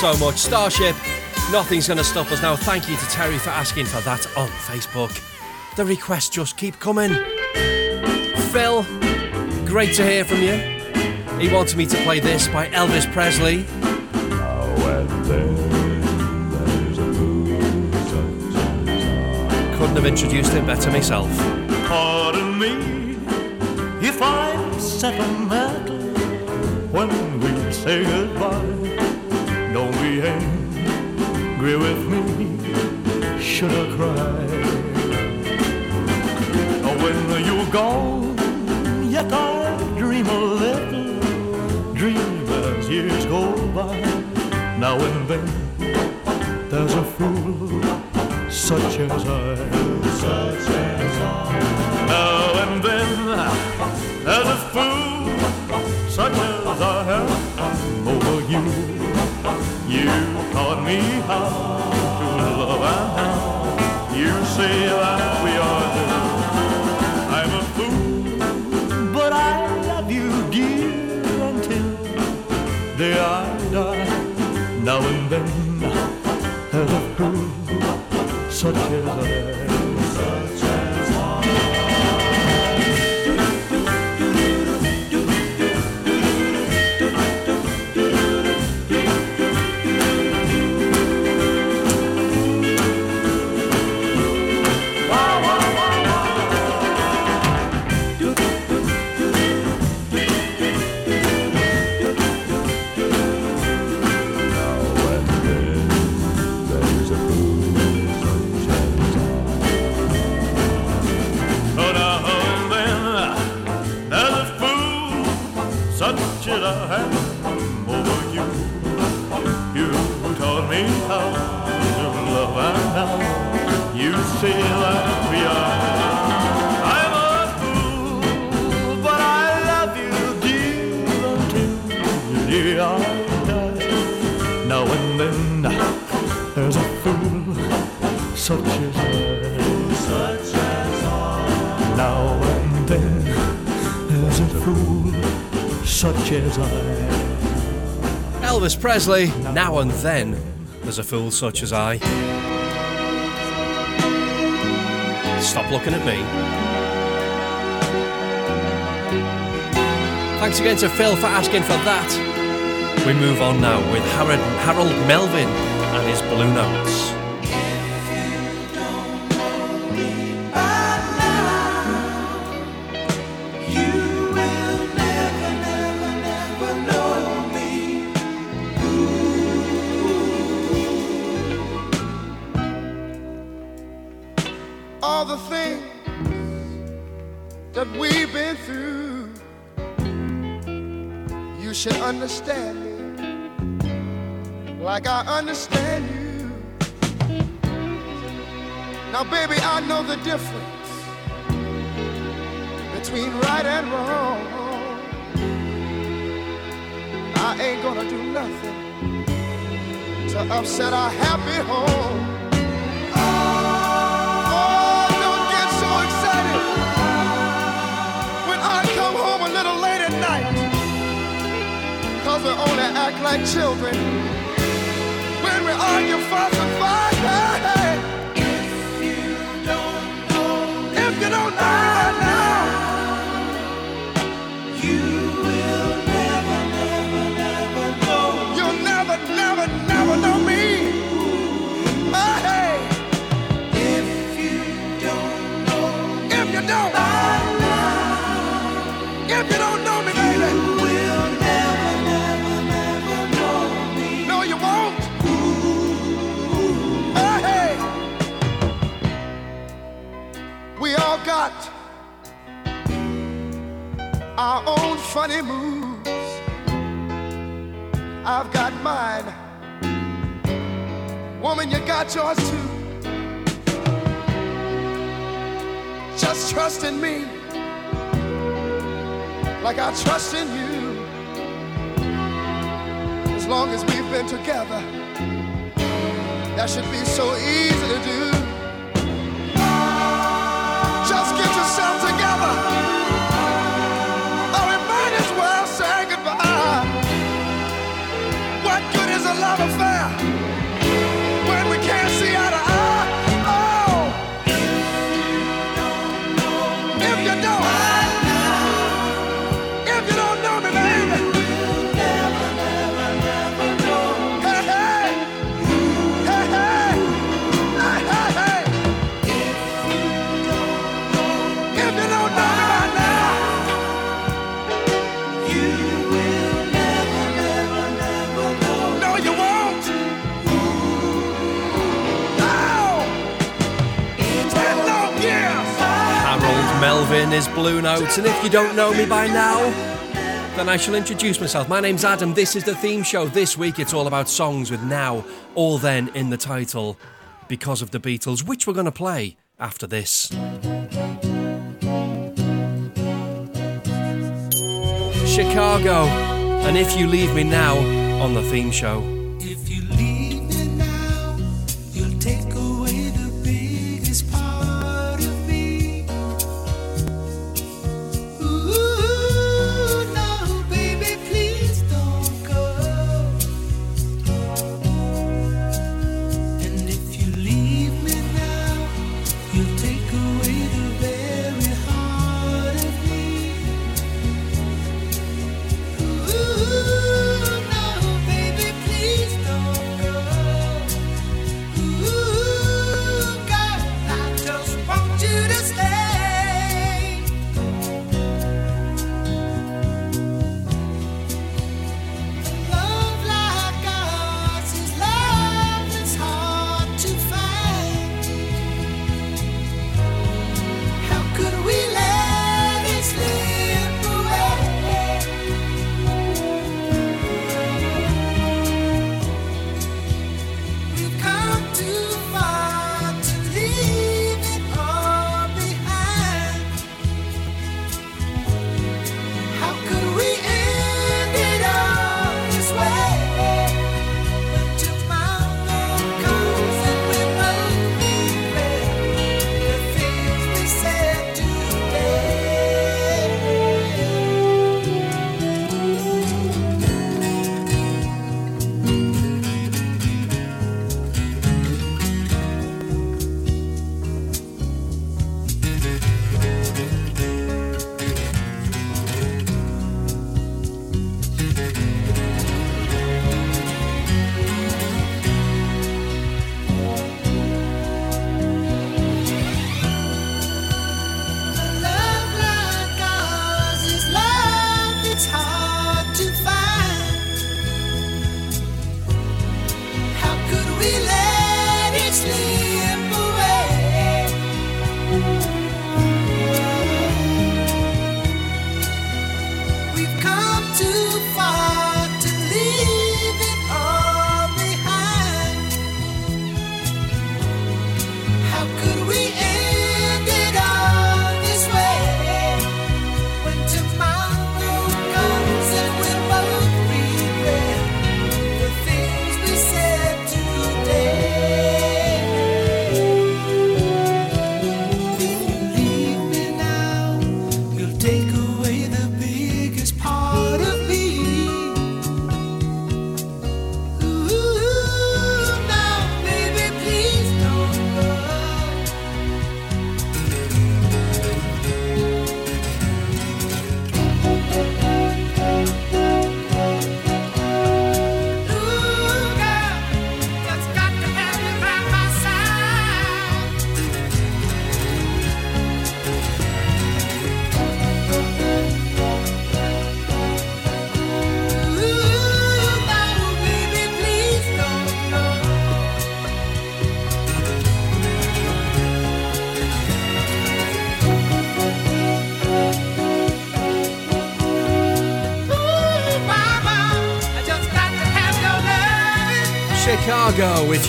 so 0.00 0.16
much. 0.16 0.38
Starship, 0.38 0.96
nothing's 1.52 1.86
going 1.86 1.98
to 1.98 2.04
stop 2.04 2.32
us 2.32 2.40
now. 2.40 2.56
Thank 2.56 2.88
you 2.88 2.96
to 2.96 3.06
Terry 3.08 3.36
for 3.36 3.50
asking 3.50 3.84
for 3.84 4.00
that 4.00 4.26
on 4.34 4.48
Facebook. 4.48 5.12
The 5.76 5.84
requests 5.84 6.30
just 6.30 6.56
keep 6.56 6.78
coming. 6.78 7.12
Phil, 8.50 8.82
great 9.66 9.94
to 9.96 10.02
hear 10.02 10.24
from 10.24 10.38
you. 10.38 10.54
He 11.38 11.52
wanted 11.52 11.76
me 11.76 11.84
to 11.84 11.96
play 12.02 12.18
this 12.18 12.48
by 12.48 12.68
Elvis 12.68 13.12
Presley. 13.12 13.64
Couldn't 19.76 19.96
have 19.96 20.06
introduced 20.06 20.52
him 20.52 20.64
better 20.64 20.90
myself. 20.90 21.59
Be 31.70 31.76
with 31.76 32.04
me? 32.08 32.20
Should 33.40 33.70
I 33.70 33.86
cry? 33.94 34.46
When 37.02 37.44
you're 37.44 37.70
gone, 37.70 38.36
yet 39.08 39.32
I 39.32 39.76
dream 39.96 40.26
a 40.26 40.38
little, 40.64 41.94
dream 41.94 42.48
as 42.48 42.88
years 42.88 43.24
go 43.26 43.42
by. 43.68 44.00
Now 44.78 44.96
and 44.98 45.28
then, 45.28 45.46
there's 46.70 46.94
a 46.94 47.04
fool 47.04 47.82
such 48.50 48.98
as 48.98 49.12
I. 49.12 49.54
Such 50.24 50.70
as 50.70 51.16
I. 51.20 51.52
Now 52.08 52.62
and 52.64 52.82
then, 52.82 53.10
there's 54.24 54.48
a 54.48 54.60
fool. 54.72 55.19
Me 60.90 60.98
how 61.30 61.48
to 62.18 62.26
love 62.42 62.82
and 62.92 63.10
how 63.16 64.16
you 64.20 64.32
say 64.56 64.76
that 65.02 65.22
we 65.44 65.52
are 65.68 65.84
two. 65.94 66.16
I'm 67.38 67.52
a 67.60 67.64
fool, 67.74 69.12
but 69.14 69.32
I 69.32 69.52
love 69.90 70.10
you, 70.10 70.28
dear, 70.50 71.22
until 71.50 71.88
the 72.98 73.10
I 73.20 73.46
die. 73.74 74.08
Now 74.88 75.00
and 75.10 75.30
then 75.32 75.48
there's 76.72 76.92
a 77.00 77.02
fool 77.16 78.50
such 78.50 78.76
as 78.76 79.06
I. 79.06 79.70
Such 79.70 79.79
now 124.42 124.46
you 124.46 124.52
say 124.52 124.62
that 124.62 125.30
we 125.30 125.38
are. 125.38 125.80
I'm 126.84 127.12
a 127.12 127.24
fool, 127.60 129.02
but 129.02 129.20
I 129.20 129.24
love 129.66 129.96
you, 129.96 130.16
dear, 130.40 131.04
until 131.28 131.72
the 132.32 132.40
day 132.50 132.80
I 132.80 132.82
die. 133.46 134.66
Now 134.66 134.84
and 134.86 135.20
then 135.20 135.62
there's 136.54 136.76
a 136.76 136.78
fool 137.02 137.54
such 138.36 138.66
as 138.66 138.96
I. 138.96 139.08
Such 139.94 140.54
as 140.54 141.04
I. 141.04 141.94
Now 141.96 142.42
and 142.42 142.88
then 142.88 143.24
there's 144.08 144.40
a 144.40 144.46
fool 144.60 145.12
such 145.84 146.32
as 146.32 146.58
I. 146.58 146.60
Elvis 148.42 148.80
Presley, 148.80 149.26
now 149.52 149.78
and 149.78 149.90
then, 149.90 150.36
there's 150.82 150.98
a 150.98 151.04
fool 151.04 151.30
such 151.30 151.62
as 151.62 151.72
I. 151.72 152.00
Stop 155.50 155.68
looking 155.72 155.94
at 155.94 156.06
me. 156.06 156.22
Thanks 160.38 160.60
again 160.60 160.76
to 160.76 160.88
Phil 160.88 161.16
for 161.16 161.26
asking 161.26 161.64
for 161.64 161.70
that. 161.70 163.04
We 163.04 163.14
move 163.14 163.42
on 163.42 163.60
now 163.60 163.80
with 163.92 164.04
Harold, 164.12 164.90
Melvin 165.08 165.48
and 165.48 166.08
his 166.08 166.22
Blue 166.22 166.54
Notes. 166.54 167.09
Understand 192.30 192.78
me 192.80 192.92
like 194.80 195.08
I 195.08 195.26
understand 195.26 196.04
you. 196.14 196.52
Now, 199.10 199.24
baby, 199.24 199.56
I 199.60 199.80
know 199.88 200.04
the 200.04 200.14
difference 200.22 200.92
between 202.94 203.32
right 203.40 203.66
and 203.66 203.90
wrong. 203.90 204.46
I 207.34 207.60
ain't 207.60 207.82
gonna 207.82 208.08
do 208.08 208.22
nothing 208.32 209.26
to 210.28 210.54
upset 210.54 210.92
our 210.92 211.10
happy 211.10 211.58
home. 211.66 212.19
Like 223.22 223.44
children 223.44 223.94
when 225.42 225.64
we 225.64 225.72
argue, 225.72 226.18
fuss, 226.28 226.54
and 226.56 226.78
fight. 226.78 227.79
Got 271.90 272.14
yours 272.14 272.38
too. 272.50 272.68
Just 276.16 276.52
trust 276.52 276.84
in 276.84 277.00
me 277.00 277.24
like 279.64 279.78
I 279.80 279.92
trust 280.04 280.34
in 280.34 280.46
you. 280.58 281.02
As 283.34 283.48
long 283.48 283.70
as 283.70 283.84
we've 283.86 284.08
been 284.12 284.28
together, 284.28 284.80
that 286.56 286.70
should 286.70 286.88
be 286.92 287.04
so 287.04 287.34
easy 287.38 287.88
to 287.94 288.00
do. 288.04 288.39
Melvin 337.30 337.48
is 337.48 337.54
Blue 337.54 337.80
Notes, 337.80 338.18
and 338.18 338.26
if 338.26 338.42
you 338.42 338.50
don't 338.50 338.74
know 338.74 338.92
me 338.92 339.06
by 339.06 339.28
now, 339.28 339.60
then 340.56 340.68
I 340.68 340.76
shall 340.76 340.96
introduce 340.96 341.40
myself. 341.40 341.68
My 341.68 341.78
name's 341.78 342.04
Adam. 342.04 342.34
This 342.34 342.56
is 342.56 342.64
the 342.64 342.74
theme 342.74 343.04
show. 343.04 343.26
This 343.26 343.56
week 343.56 343.78
it's 343.78 343.94
all 343.94 344.08
about 344.08 344.28
songs 344.28 344.68
with 344.68 344.82
now, 344.82 345.24
all 345.54 345.78
then 345.78 346.08
in 346.14 346.30
the 346.30 346.36
title, 346.36 346.98
because 347.46 347.82
of 347.82 347.92
the 347.92 348.00
Beatles, 348.00 348.44
which 348.44 348.66
we're 348.66 348.74
going 348.74 348.86
to 348.86 348.92
play 348.92 349.36
after 349.60 349.86
this. 349.86 350.26
Chicago, 355.26 356.06
and 356.66 356.76
if 356.76 356.98
you 356.98 357.06
leave 357.06 357.32
me 357.32 357.44
now 357.44 357.76
on 358.20 358.34
the 358.34 358.42
theme 358.42 358.72
show. 358.72 359.19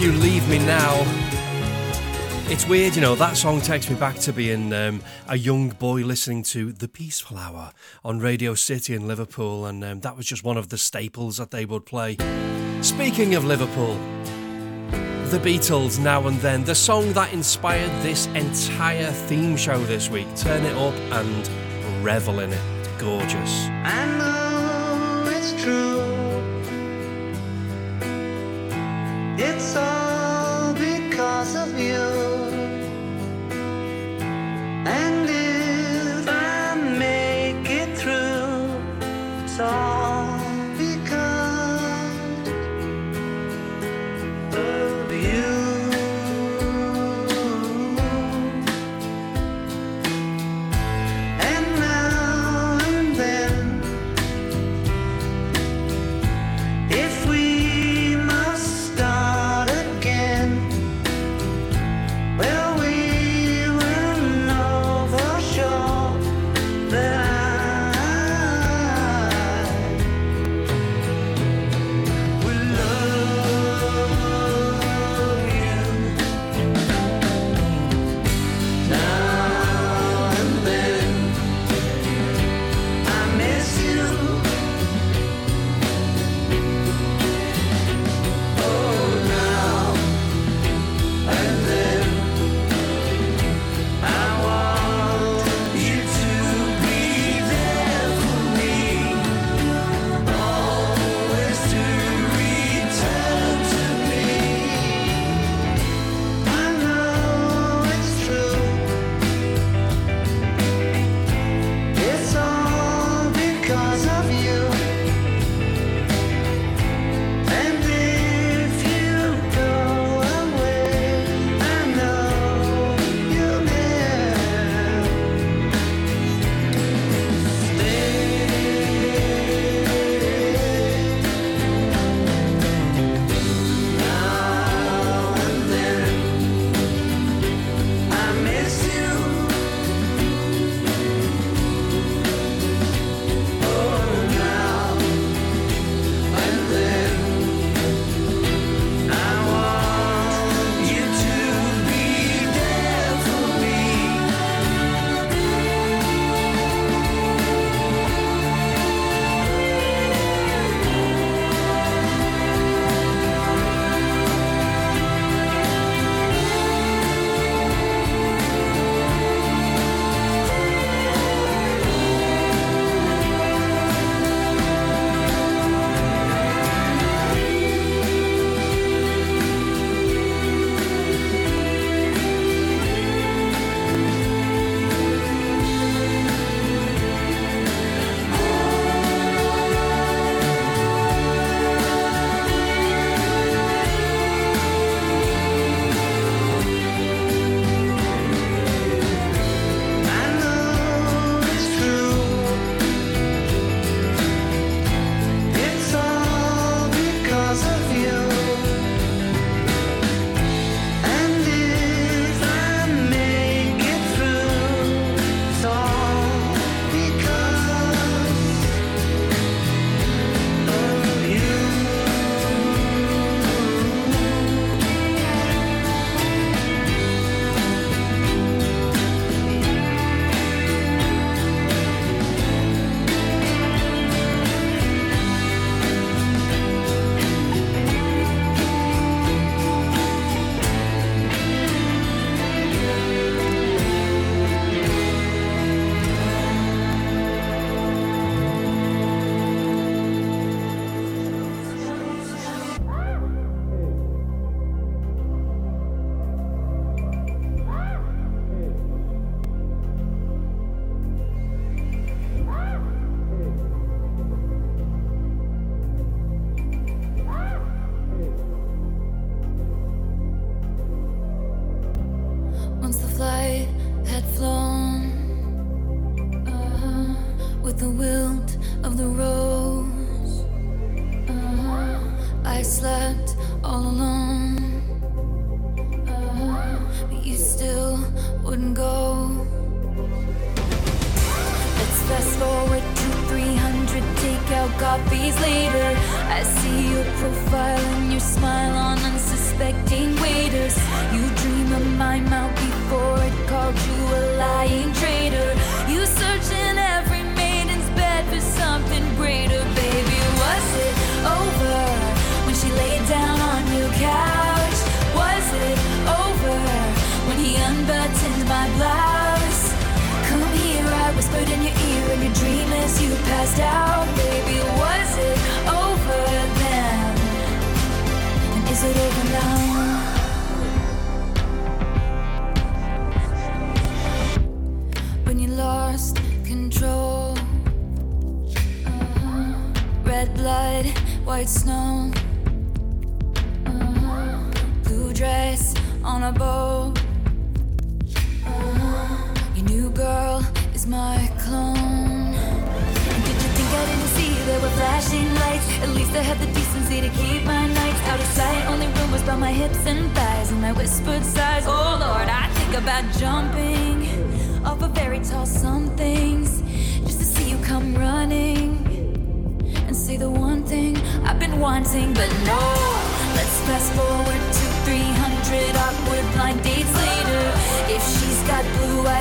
If 0.01 0.05
you 0.07 0.19
leave 0.19 0.47
me 0.49 0.57
now. 0.59 0.99
It's 2.51 2.67
weird, 2.67 2.95
you 2.95 3.01
know, 3.01 3.15
that 3.15 3.37
song 3.37 3.61
takes 3.61 3.89
me 3.89 3.95
back 3.95 4.15
to 4.19 4.33
being 4.33 4.73
um, 4.73 5.01
a 5.27 5.37
young 5.37 5.69
boy 5.69 6.01
listening 6.01 6.43
to 6.43 6.71
The 6.71 6.87
Peaceful 6.87 7.37
Hour 7.37 7.71
on 8.03 8.19
Radio 8.19 8.55
City 8.55 8.95
in 8.95 9.07
Liverpool, 9.07 9.65
and 9.65 9.83
um, 9.83 9.99
that 10.01 10.17
was 10.17 10.25
just 10.25 10.43
one 10.43 10.57
of 10.57 10.69
the 10.69 10.77
staples 10.77 11.37
that 11.37 11.51
they 11.51 11.65
would 11.65 11.85
play. 11.85 12.17
Speaking 12.81 13.35
of 13.35 13.45
Liverpool, 13.45 13.93
The 15.29 15.39
Beatles 15.39 15.99
now 15.99 16.27
and 16.27 16.37
then, 16.39 16.63
the 16.63 16.75
song 16.75 17.13
that 17.13 17.31
inspired 17.31 17.91
this 18.01 18.25
entire 18.27 19.11
theme 19.11 19.55
show 19.55 19.81
this 19.85 20.09
week. 20.09 20.27
Turn 20.35 20.65
it 20.65 20.75
up 20.75 20.95
and 21.13 22.03
revel 22.03 22.39
in 22.39 22.51
it. 22.51 22.99
Gorgeous. 22.99 23.65
I 23.83 24.17
know 24.17 25.31
it's 25.31 25.63
true. 25.63 26.20
You. 31.82 32.30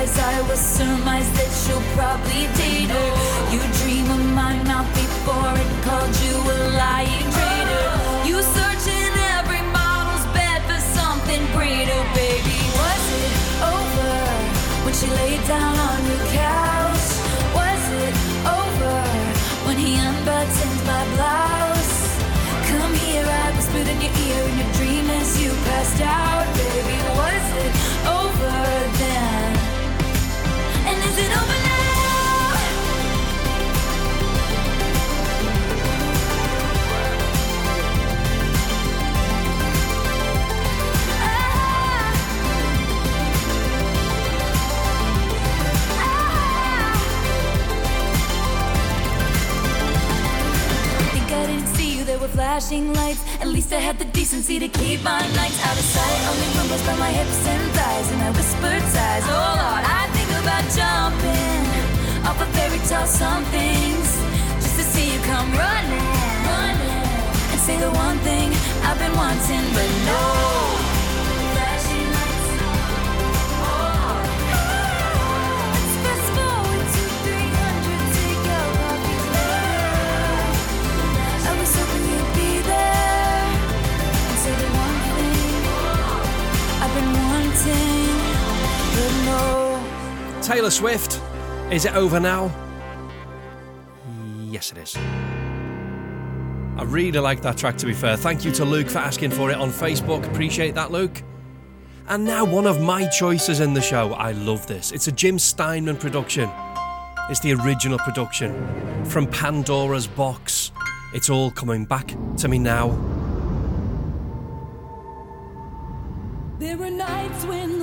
I 0.01 0.41
will 0.49 0.57
surmise 0.57 1.29
that 1.37 1.51
she'll 1.61 1.85
probably 1.93 2.49
date 2.57 2.89
her. 2.89 3.09
You 3.53 3.61
dream 3.85 4.09
of 4.09 4.33
my 4.33 4.57
mouth 4.65 4.89
before 4.97 5.53
it 5.53 5.71
called 5.85 6.09
you 6.25 6.41
a 6.41 6.57
lying 6.73 7.29
traitor. 7.29 7.85
You 8.25 8.41
search 8.41 8.89
in 8.89 9.13
every 9.37 9.61
model's 9.69 10.25
bed 10.33 10.65
for 10.65 10.81
something 10.97 11.45
greater, 11.53 12.01
baby. 12.17 12.57
Was 12.81 13.03
it 13.13 13.33
over 13.61 14.13
when 14.89 14.93
she 14.97 15.05
laid 15.21 15.45
down 15.45 15.77
on 15.77 15.99
your 16.09 16.25
couch? 16.33 17.07
Was 17.53 17.83
it 18.01 18.15
over 18.41 18.97
when 19.69 19.77
he 19.77 20.01
unbuttoned 20.01 20.81
my 20.89 21.05
blouse? 21.13 21.93
Come 22.73 22.93
here, 23.05 23.21
I 23.21 23.53
whispered 23.53 23.85
in 23.85 24.01
your 24.01 24.15
ear 24.17 24.41
in 24.49 24.65
your 24.65 24.71
dream 24.81 25.05
as 25.13 25.29
you 25.37 25.53
passed 25.69 26.01
out, 26.01 26.49
baby. 26.57 26.97
Was 27.21 27.45
it 27.61 27.90
flashing 52.61 52.93
lights. 52.93 53.23
At 53.41 53.47
least 53.47 53.73
I 53.73 53.79
had 53.79 53.97
the 53.97 54.05
decency 54.05 54.59
to 54.59 54.67
keep 54.67 55.03
my 55.03 55.19
nights 55.39 55.59
out 55.65 55.77
of 55.77 55.85
sight. 55.95 56.19
Only 56.29 56.47
rumors 56.57 56.81
about 56.83 56.99
my 56.99 57.11
hips 57.11 57.47
and 57.47 57.71
thighs 57.71 58.11
and 58.11 58.21
I 58.21 58.29
whispered 58.31 58.83
sighs. 58.95 59.23
Oh 59.27 59.53
Lord, 59.61 59.83
I 59.99 60.20
about 60.41 60.63
jumping 60.73 61.65
off 62.25 62.41
a 62.41 62.45
fairy 62.57 62.79
tale 62.87 63.05
somethings 63.05 64.09
just 64.61 64.75
to 64.75 64.83
see 64.83 65.13
you 65.13 65.19
come 65.21 65.51
running, 65.51 66.07
running 66.49 67.05
and 67.51 67.59
say 67.59 67.77
the 67.77 67.91
one 67.91 68.17
thing 68.19 68.49
I've 68.81 68.97
been 68.97 69.15
wanting, 69.15 69.65
but 69.75 69.89
no. 70.05 70.90
Taylor 90.51 90.69
Swift, 90.69 91.21
is 91.71 91.85
it 91.85 91.95
over 91.95 92.19
now? 92.19 92.51
Yes, 94.41 94.73
it 94.73 94.79
is. 94.79 94.97
I 94.97 96.83
really 96.83 97.21
like 97.21 97.41
that 97.43 97.55
track, 97.55 97.77
to 97.77 97.85
be 97.85 97.93
fair. 97.93 98.17
Thank 98.17 98.43
you 98.43 98.51
to 98.55 98.65
Luke 98.65 98.89
for 98.89 98.97
asking 98.97 99.31
for 99.31 99.49
it 99.49 99.55
on 99.55 99.69
Facebook. 99.69 100.27
Appreciate 100.27 100.75
that, 100.75 100.91
Luke. 100.91 101.23
And 102.09 102.25
now, 102.25 102.43
one 102.43 102.67
of 102.67 102.81
my 102.81 103.07
choices 103.07 103.61
in 103.61 103.73
the 103.73 103.81
show. 103.81 104.11
I 104.11 104.33
love 104.33 104.67
this. 104.67 104.91
It's 104.91 105.07
a 105.07 105.11
Jim 105.13 105.39
Steinman 105.39 105.95
production. 105.95 106.49
It's 107.29 107.39
the 107.39 107.53
original 107.53 107.99
production 107.99 109.05
from 109.05 109.27
Pandora's 109.27 110.05
Box. 110.05 110.73
It's 111.13 111.29
all 111.29 111.51
coming 111.51 111.85
back 111.85 112.13
to 112.39 112.49
me 112.49 112.59
now. 112.59 112.89
There 116.59 116.75
were 116.75 116.91
nights 116.91 117.45
when 117.45 117.80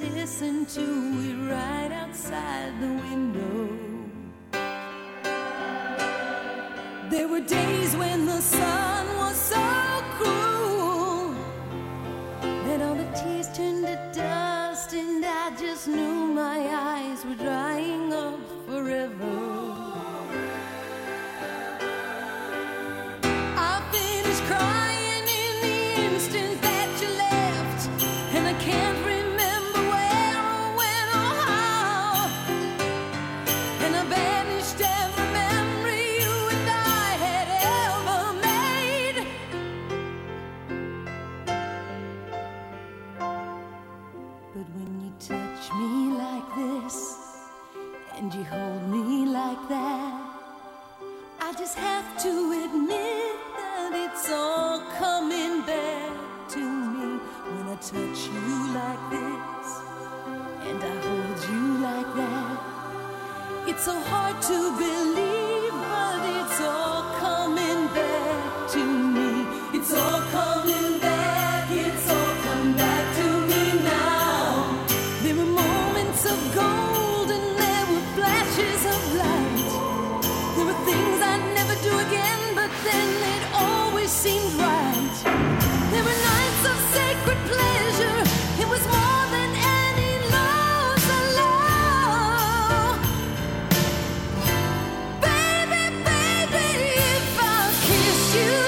Listened 0.00 0.68
to 0.68 0.80
it 0.80 1.50
right 1.50 1.90
outside 1.92 2.72
the 2.80 2.86
window. 2.86 3.68
There 7.10 7.28
were 7.28 7.40
days 7.40 7.94
when 7.96 8.24
the 8.26 8.40
sun 8.40 9.06
was 9.18 9.36
so 9.36 9.60
cruel 10.16 11.34
that 12.64 12.80
all 12.82 12.94
the 12.94 13.10
tears 13.20 13.48
turned 13.56 13.84
to 13.86 13.98
dust, 14.14 14.92
and 14.94 15.24
I 15.24 15.50
just 15.58 15.88
knew 15.88 16.26
my 16.28 16.58
eyes 16.72 17.24
were 17.24 17.34
drying 17.34 18.12
up 18.12 18.40
forever. 18.66 19.61
Like 49.52 49.68
that. 49.68 50.12
I 51.40 51.52
just 51.52 51.76
have 51.76 52.06
to 52.22 52.32
admit 52.64 53.36
that 53.58 53.90
it's 54.04 54.30
all 54.30 54.80
coming 54.98 55.60
back 55.66 56.12
to 56.54 56.62
me 56.92 57.08
when 57.52 57.64
I 57.74 57.76
touch 57.92 58.20
you 58.32 58.48
like 58.80 59.02
this 59.16 59.68
and 60.68 60.78
I 60.90 60.94
hold 61.06 61.40
you 61.52 61.64
like 61.88 62.10
that. 62.22 62.56
It's 63.68 63.84
so 63.84 63.96
hard 64.10 64.40
to 64.50 64.58
believe, 64.84 65.74
but 65.92 66.20
it's 66.38 66.60
all 66.62 66.91
you 98.34 98.61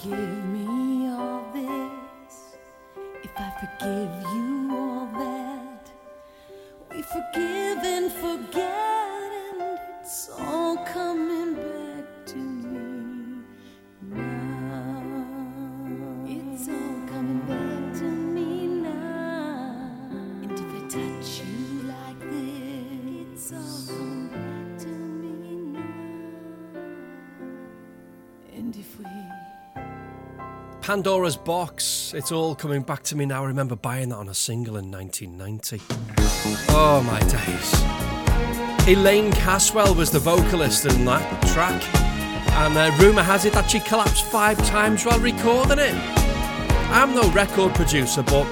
forgive 0.00 0.44
me 0.46 1.08
all 1.08 1.42
this 1.52 2.56
if 3.24 3.30
I 3.36 3.50
forgive 3.60 4.22
you? 4.32 4.37
Pandora's 30.88 31.36
Box. 31.36 32.14
It's 32.14 32.32
all 32.32 32.54
coming 32.54 32.80
back 32.80 33.02
to 33.02 33.14
me 33.14 33.26
now. 33.26 33.44
I 33.44 33.48
remember 33.48 33.76
buying 33.76 34.08
that 34.08 34.16
on 34.16 34.30
a 34.30 34.34
single 34.34 34.78
in 34.78 34.90
1990. 34.90 35.82
Oh 36.70 37.02
my 37.02 37.20
days. 37.28 38.88
Elaine 38.88 39.30
Caswell 39.32 39.94
was 39.94 40.10
the 40.10 40.18
vocalist 40.18 40.86
in 40.86 41.04
that 41.04 41.42
track, 41.48 41.84
and 41.94 42.74
uh, 42.74 42.90
rumour 42.98 43.22
has 43.22 43.44
it 43.44 43.52
that 43.52 43.70
she 43.70 43.80
collapsed 43.80 44.24
five 44.24 44.56
times 44.66 45.04
while 45.04 45.20
recording 45.20 45.78
it. 45.78 45.94
I'm 46.88 47.14
no 47.14 47.30
record 47.32 47.74
producer, 47.74 48.22
but 48.22 48.44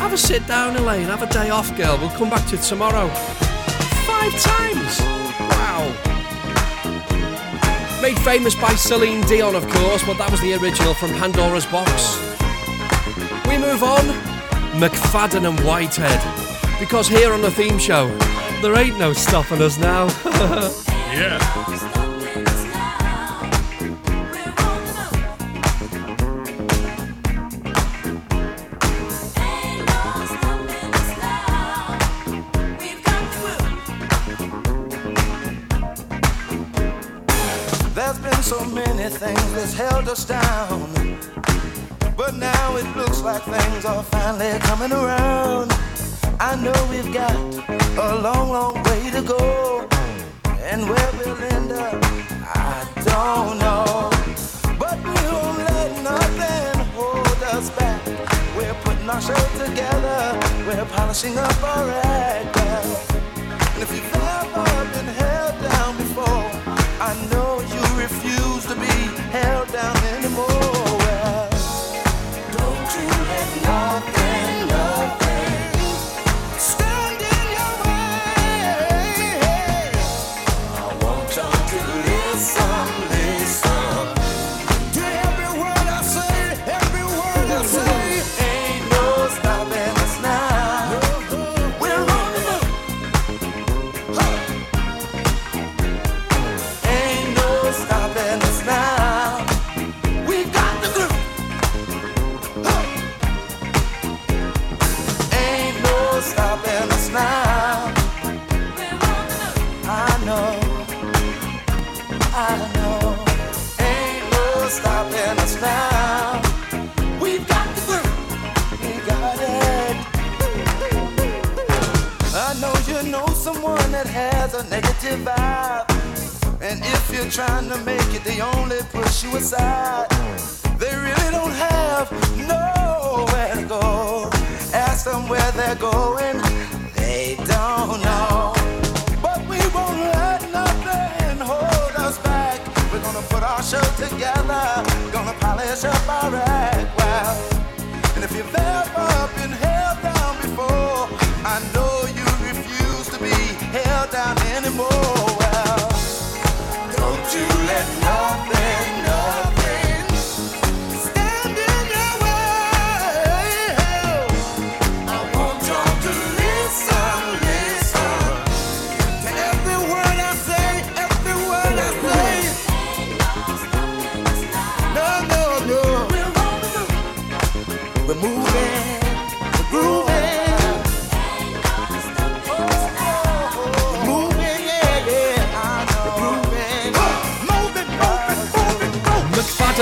have 0.00 0.12
a 0.12 0.18
sit 0.18 0.46
down, 0.46 0.76
Elaine. 0.76 1.06
Have 1.06 1.22
a 1.22 1.32
day 1.32 1.48
off, 1.48 1.74
girl. 1.78 1.96
We'll 1.96 2.10
come 2.10 2.28
back 2.28 2.46
to 2.48 2.56
it 2.56 2.62
tomorrow. 2.62 3.08
Five 4.04 4.38
times! 4.38 5.19
Made 8.02 8.18
famous 8.20 8.54
by 8.54 8.74
Celine 8.76 9.20
Dion, 9.22 9.54
of 9.54 9.68
course, 9.68 10.02
but 10.04 10.16
that 10.16 10.30
was 10.30 10.40
the 10.40 10.54
original 10.54 10.94
from 10.94 11.10
Pandora's 11.10 11.66
Box. 11.66 12.18
We 13.46 13.58
move 13.58 13.82
on, 13.82 14.04
McFadden 14.80 15.46
and 15.46 15.60
Whitehead, 15.60 16.80
because 16.80 17.08
here 17.08 17.34
on 17.34 17.42
the 17.42 17.50
theme 17.50 17.78
show, 17.78 18.08
there 18.62 18.74
ain't 18.76 18.98
no 18.98 19.12
stopping 19.12 19.60
us 19.60 19.76
now. 19.76 20.06
yeah. 21.12 21.89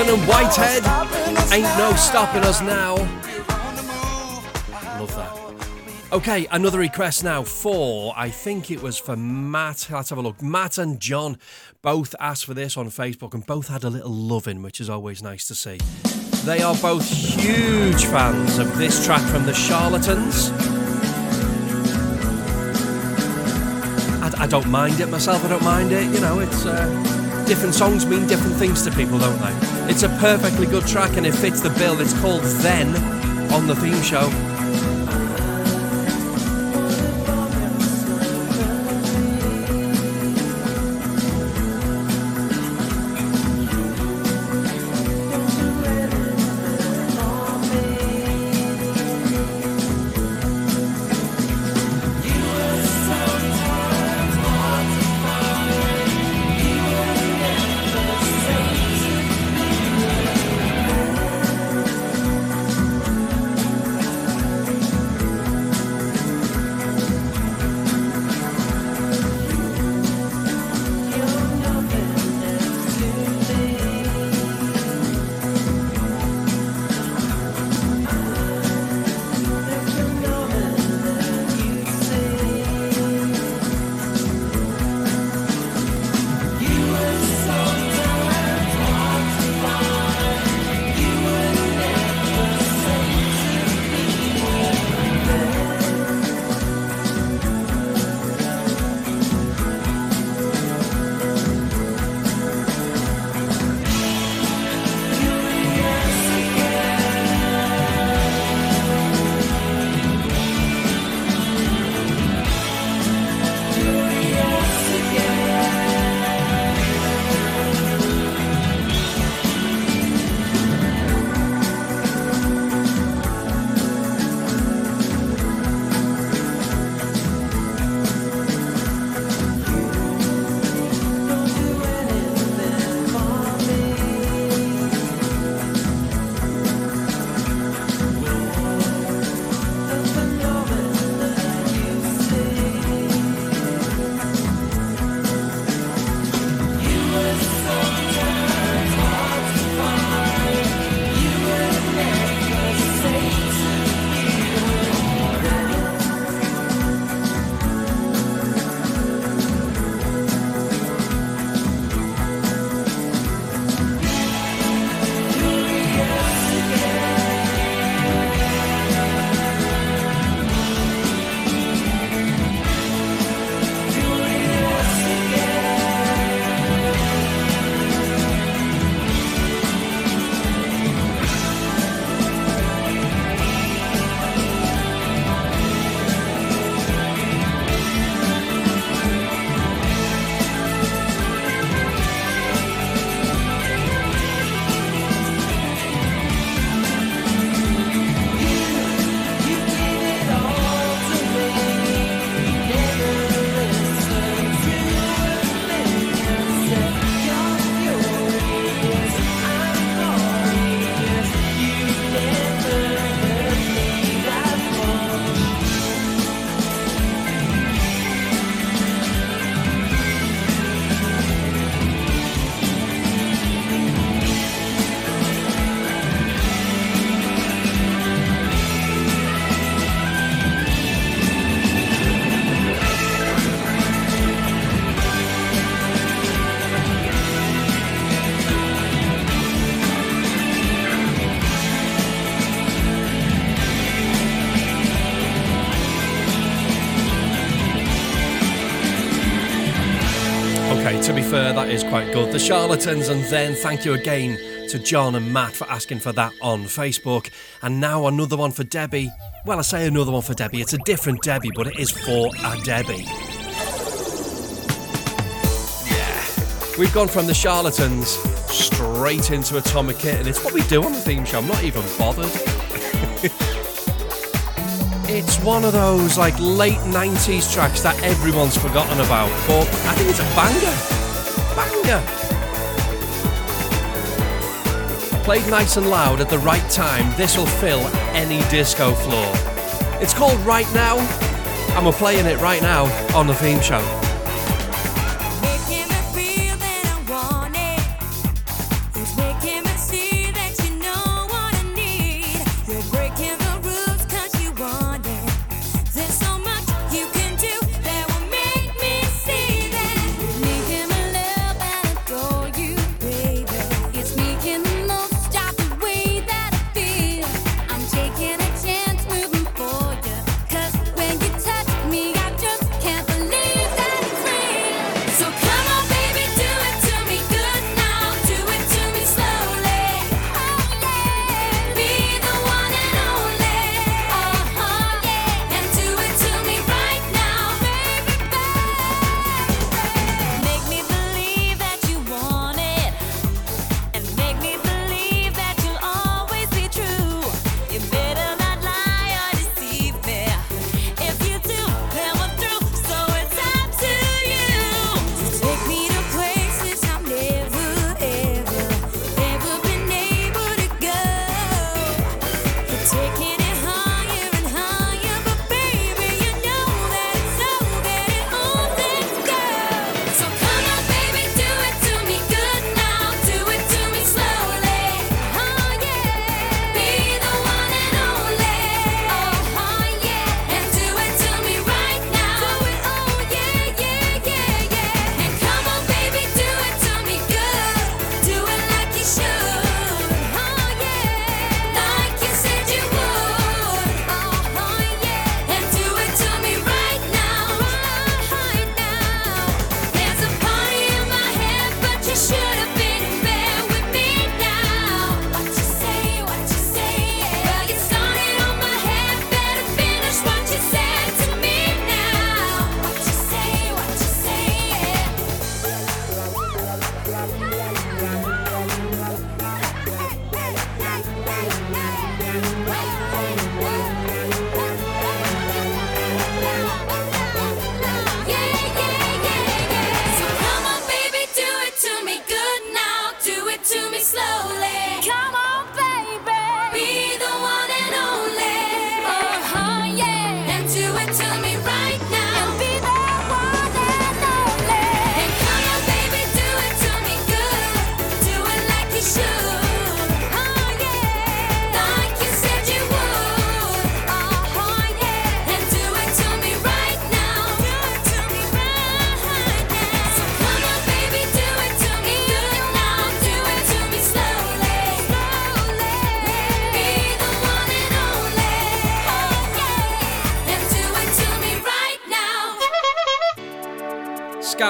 And 0.09 0.27
Whitehead. 0.27 0.83
Ain't 1.53 1.77
no 1.77 1.93
stopping 1.93 2.41
us 2.43 2.61
now. 2.61 2.95
Love 4.97 5.15
that. 5.15 6.09
Okay, 6.11 6.47
another 6.49 6.79
request 6.79 7.23
now 7.23 7.43
for, 7.43 8.15
I 8.17 8.31
think 8.31 8.71
it 8.71 8.81
was 8.81 8.97
for 8.97 9.15
Matt. 9.15 9.87
Let's 9.91 10.09
have 10.09 10.17
a 10.17 10.21
look. 10.23 10.41
Matt 10.41 10.79
and 10.79 10.99
John 10.99 11.37
both 11.83 12.15
asked 12.19 12.45
for 12.45 12.55
this 12.55 12.75
on 12.75 12.87
Facebook 12.87 13.35
and 13.35 13.45
both 13.45 13.67
had 13.67 13.83
a 13.83 13.89
little 13.91 14.09
loving, 14.09 14.63
which 14.63 14.81
is 14.81 14.89
always 14.89 15.21
nice 15.21 15.47
to 15.47 15.53
see. 15.53 15.77
They 16.43 16.63
are 16.63 16.75
both 16.77 17.07
huge 17.07 18.05
fans 18.05 18.57
of 18.57 18.79
this 18.79 19.05
track 19.05 19.21
from 19.29 19.45
The 19.45 19.53
Charlatans. 19.53 20.49
I, 24.23 24.45
I 24.45 24.47
don't 24.47 24.69
mind 24.69 24.99
it 25.01 25.09
myself, 25.09 25.45
I 25.45 25.49
don't 25.49 25.63
mind 25.63 25.91
it. 25.91 26.11
You 26.11 26.19
know, 26.19 26.39
it's. 26.39 26.65
Uh, 26.65 27.18
different 27.49 27.73
songs 27.73 28.05
mean 28.05 28.27
different 28.27 28.55
things 28.57 28.83
to 28.83 28.91
people, 28.91 29.17
don't 29.17 29.39
they? 29.39 29.91
It's 29.91 30.03
a 30.03 30.09
perfectly 30.19 30.67
good 30.67 30.85
track 30.85 31.17
and 31.17 31.25
it 31.25 31.33
fits 31.33 31.61
the 31.61 31.71
bill. 31.71 31.99
It's 31.99 32.13
called 32.21 32.43
Then 32.43 32.95
on 33.51 33.65
the 33.65 33.75
theme 33.75 33.99
show. 34.03 34.48
Is 251.69 251.83
quite 251.83 252.11
good. 252.13 252.31
The 252.31 252.39
Charlatans, 252.39 253.09
and 253.09 253.23
then 253.25 253.53
thank 253.55 253.85
you 253.85 253.93
again 253.93 254.37
to 254.69 254.79
John 254.79 255.15
and 255.15 255.33
Matt 255.33 255.53
for 255.53 255.69
asking 255.69 255.99
for 255.99 256.11
that 256.13 256.33
on 256.41 256.63
Facebook. 256.63 257.29
And 257.61 257.79
now 257.79 258.07
another 258.07 258.37
one 258.37 258.51
for 258.51 258.63
Debbie. 258.63 259.11
Well, 259.45 259.59
I 259.59 259.61
say 259.61 259.87
another 259.87 260.11
one 260.11 260.21
for 260.21 260.33
Debbie. 260.33 260.61
It's 260.61 260.73
a 260.73 260.77
different 260.79 261.21
Debbie, 261.21 261.51
but 261.55 261.67
it 261.67 261.79
is 261.79 261.91
for 261.91 262.29
a 262.45 262.61
Debbie. 262.63 263.05
Yeah. 265.89 266.25
We've 266.77 266.93
gone 266.93 267.07
from 267.07 267.27
the 267.27 267.33
Charlatans 267.33 268.09
straight 268.51 269.31
into 269.31 269.57
Atomic 269.57 269.99
Kitten. 269.99 270.27
It's 270.27 270.43
what 270.43 270.53
we 270.53 270.61
do 270.63 270.83
on 270.83 270.93
the 270.93 270.99
theme 270.99 271.25
show. 271.25 271.39
I'm 271.39 271.47
not 271.47 271.63
even 271.63 271.83
bothered. 271.97 272.31
It's 275.11 275.39
one 275.39 275.65
of 275.65 275.73
those 275.73 276.19
like 276.19 276.35
late 276.39 276.77
90s 276.77 277.51
tracks 277.51 277.81
that 277.81 277.99
everyone's 278.03 278.55
forgotten 278.55 278.99
about, 278.99 279.29
but 279.47 279.67
I 279.87 279.95
think 279.95 280.11
it's 280.11 280.19
a 280.19 280.35
banger. 280.35 280.98
Played 285.23 285.49
nice 285.49 285.77
and 285.77 285.89
loud 285.89 286.21
at 286.21 286.29
the 286.29 286.37
right 286.39 286.69
time, 286.69 287.11
this 287.17 287.35
will 287.35 287.47
fill 287.47 287.79
any 288.13 288.41
disco 288.49 288.93
floor. 288.93 289.31
It's 290.01 290.13
called 290.13 290.39
Right 290.41 290.71
Now, 290.73 290.99
and 291.75 291.85
we're 291.85 291.91
playing 291.91 292.27
it 292.27 292.39
right 292.39 292.61
now 292.61 292.85
on 293.15 293.25
the 293.25 293.33
theme 293.33 293.59
show. 293.59 293.98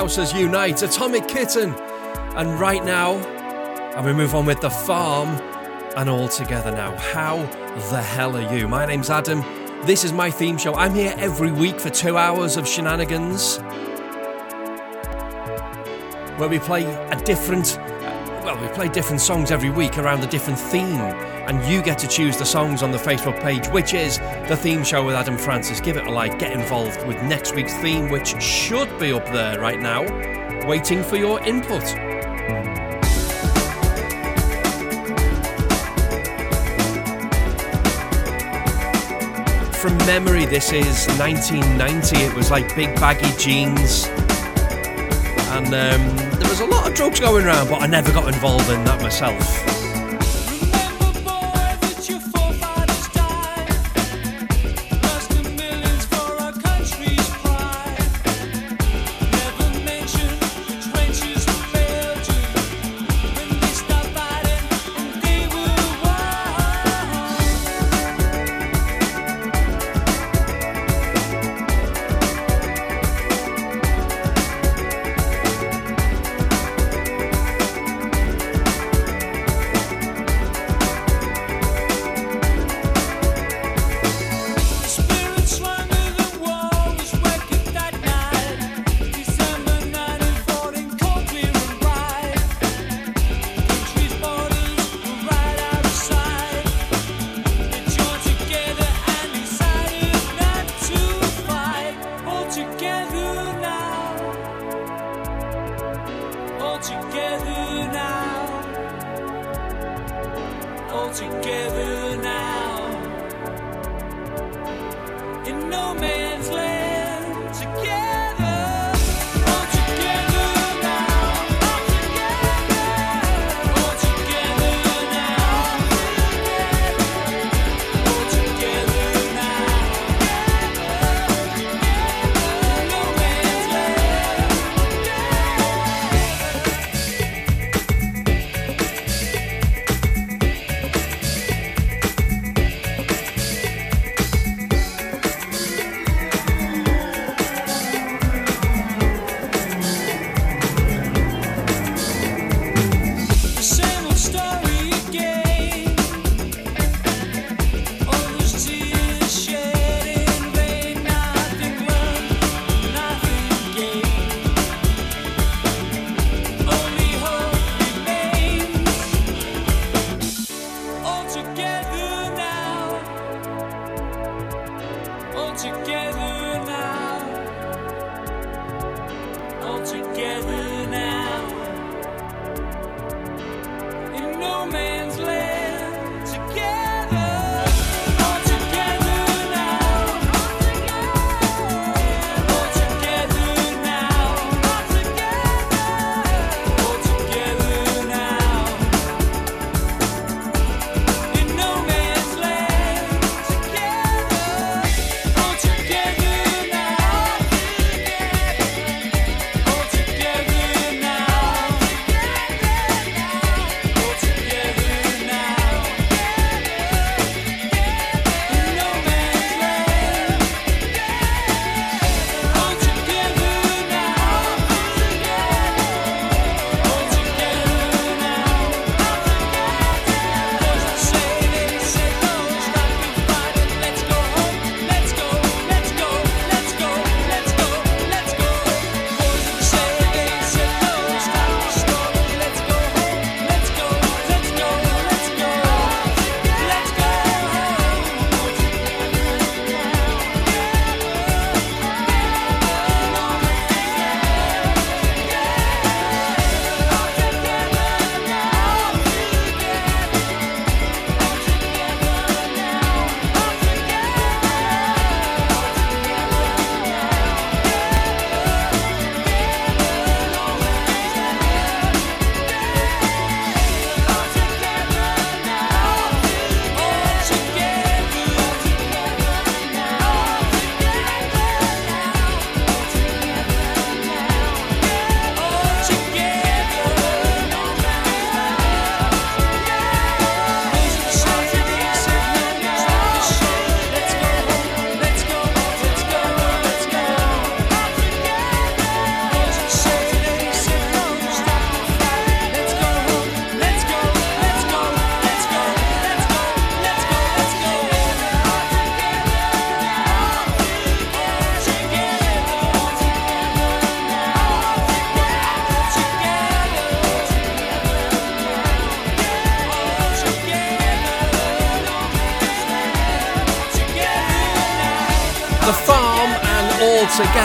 Scousers 0.09 0.39
Unite, 0.39 0.81
Atomic 0.81 1.27
Kitten. 1.27 1.71
And 2.35 2.59
right 2.59 2.83
now, 2.83 3.13
and 3.95 4.03
we 4.03 4.11
move 4.11 4.33
on 4.33 4.43
with 4.43 4.59
The 4.59 4.69
Farm 4.71 5.29
and 5.95 6.09
All 6.09 6.27
Together 6.27 6.71
Now. 6.71 6.97
How 6.97 7.37
the 7.91 8.01
hell 8.01 8.35
are 8.35 8.55
you? 8.55 8.67
My 8.67 8.87
name's 8.87 9.11
Adam. 9.11 9.41
This 9.85 10.03
is 10.03 10.11
my 10.11 10.31
theme 10.31 10.57
show. 10.57 10.73
I'm 10.73 10.95
here 10.95 11.13
every 11.17 11.51
week 11.51 11.79
for 11.79 11.91
two 11.91 12.17
hours 12.17 12.57
of 12.57 12.67
shenanigans 12.67 13.57
where 16.39 16.49
we 16.49 16.57
play 16.57 16.85
a 16.85 17.21
different. 17.23 17.77
Uh, 17.77 18.41
well, 18.43 18.59
we 18.59 18.67
play 18.69 18.89
different 18.89 19.21
songs 19.21 19.51
every 19.51 19.69
week 19.69 19.99
around 19.99 20.23
a 20.23 20.27
different 20.27 20.57
theme, 20.57 20.97
and 21.49 21.65
you 21.65 21.81
get 21.81 21.97
to 21.97 22.07
choose 22.07 22.37
the 22.37 22.45
songs 22.45 22.83
on 22.83 22.91
the 22.91 22.97
Facebook 22.99 23.41
page, 23.41 23.67
which 23.69 23.95
is 23.95 24.19
the 24.47 24.55
theme 24.55 24.83
show 24.83 25.03
with 25.03 25.15
Adam 25.15 25.35
Francis. 25.35 25.81
Give 25.81 25.97
it 25.97 26.05
a 26.05 26.11
like, 26.11 26.37
get 26.37 26.51
involved 26.51 27.03
with 27.07 27.19
next 27.23 27.55
week's 27.55 27.73
theme, 27.77 28.07
which 28.11 28.39
should 28.39 28.87
be 28.99 29.11
up 29.11 29.25
there 29.25 29.59
right 29.59 29.79
now, 29.79 30.03
waiting 30.67 31.03
for 31.03 31.15
your 31.15 31.43
input. 31.43 31.81
From 39.73 39.97
memory, 40.05 40.45
this 40.45 40.71
is 40.71 41.07
1990. 41.17 42.15
It 42.17 42.35
was 42.35 42.51
like 42.51 42.75
big 42.75 42.93
baggy 42.97 43.35
jeans. 43.39 44.05
And 45.49 45.65
um, 45.65 46.15
there 46.37 46.47
was 46.47 46.59
a 46.59 46.65
lot 46.67 46.87
of 46.87 46.93
drugs 46.93 47.19
going 47.19 47.43
around, 47.43 47.69
but 47.69 47.81
I 47.81 47.87
never 47.87 48.11
got 48.11 48.31
involved 48.31 48.69
in 48.69 48.83
that 48.83 49.01
myself. 49.01 49.88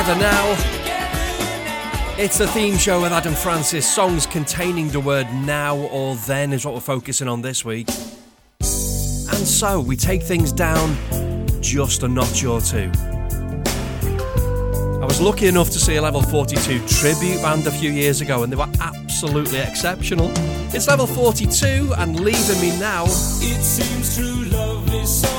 Together 0.05 0.20
Now. 0.20 0.55
It's 2.18 2.36
the 2.36 2.47
theme 2.48 2.76
show 2.76 3.01
with 3.01 3.12
Adam 3.12 3.32
Francis. 3.32 3.90
Songs 3.90 4.26
containing 4.26 4.90
the 4.90 5.01
word 5.01 5.26
now 5.32 5.78
or 5.78 6.14
then 6.16 6.52
is 6.52 6.66
what 6.66 6.74
we're 6.74 6.81
focusing 6.81 7.26
on 7.26 7.40
this 7.40 7.64
week. 7.64 7.89
And 8.60 9.47
so 9.47 9.81
we 9.81 9.97
take 9.97 10.22
things 10.22 10.52
down 10.52 10.94
just 11.62 12.02
a 12.02 12.09
notch 12.09 12.44
or 12.44 12.60
two. 12.60 12.93
I 15.01 15.06
was 15.06 15.22
lucky 15.22 15.47
enough 15.47 15.70
to 15.70 15.78
see 15.78 15.97
a 15.97 16.02
level 16.02 16.20
42 16.20 16.86
tribute 16.86 17.40
band 17.40 17.66
a 17.66 17.70
few 17.70 17.90
years 17.90 18.20
ago, 18.20 18.43
and 18.43 18.52
they 18.52 18.56
were 18.56 18.70
absolutely 18.81 19.60
exceptional. 19.60 20.31
It's 20.74 20.86
level 20.86 21.06
42 21.06 21.94
and 21.97 22.20
leaving 22.20 22.60
me 22.60 22.78
now. 22.78 23.05
It 23.06 23.62
seems 23.62 24.16
true 24.16 24.44
love 24.51 24.93
is 24.93 25.22
so 25.22 25.34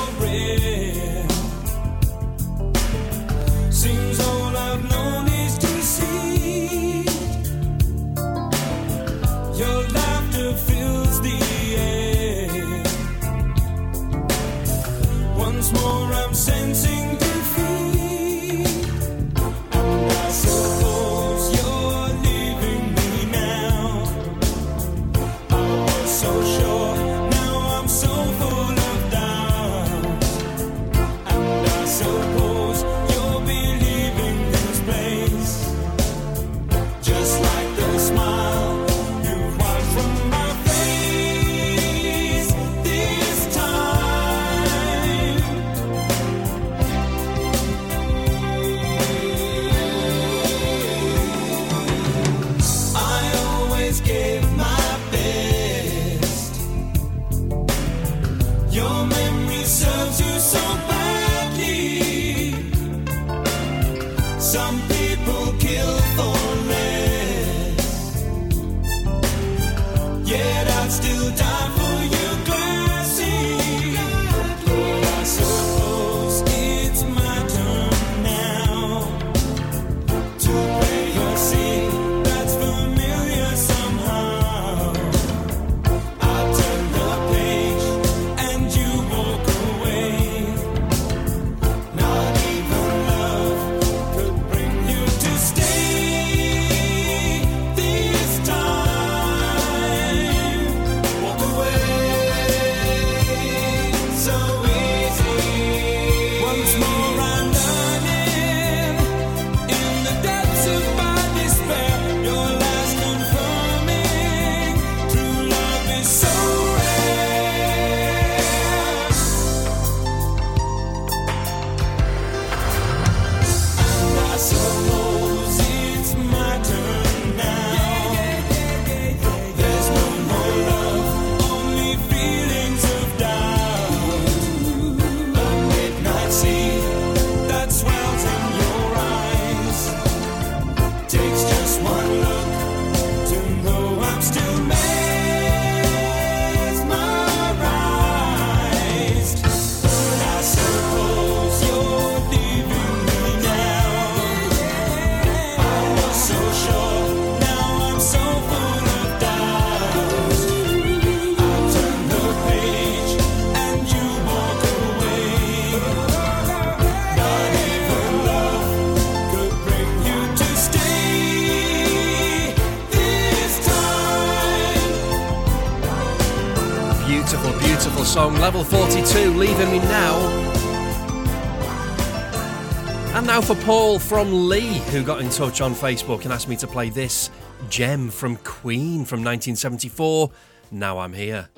Paul 183.66 183.98
from 183.98 184.48
Lee, 184.48 184.78
who 184.92 185.04
got 185.04 185.22
in 185.22 185.30
touch 185.32 185.60
on 185.60 185.74
Facebook 185.74 186.24
and 186.24 186.32
asked 186.32 186.48
me 186.48 186.56
to 186.58 186.68
play 186.68 186.92
this 186.92 187.32
gem 187.68 188.12
from 188.12 188.36
Queen 188.38 189.06
from 189.06 189.24
1974. 189.24 190.30
Now 190.70 191.00
I'm 191.00 191.14
here. 191.14 191.50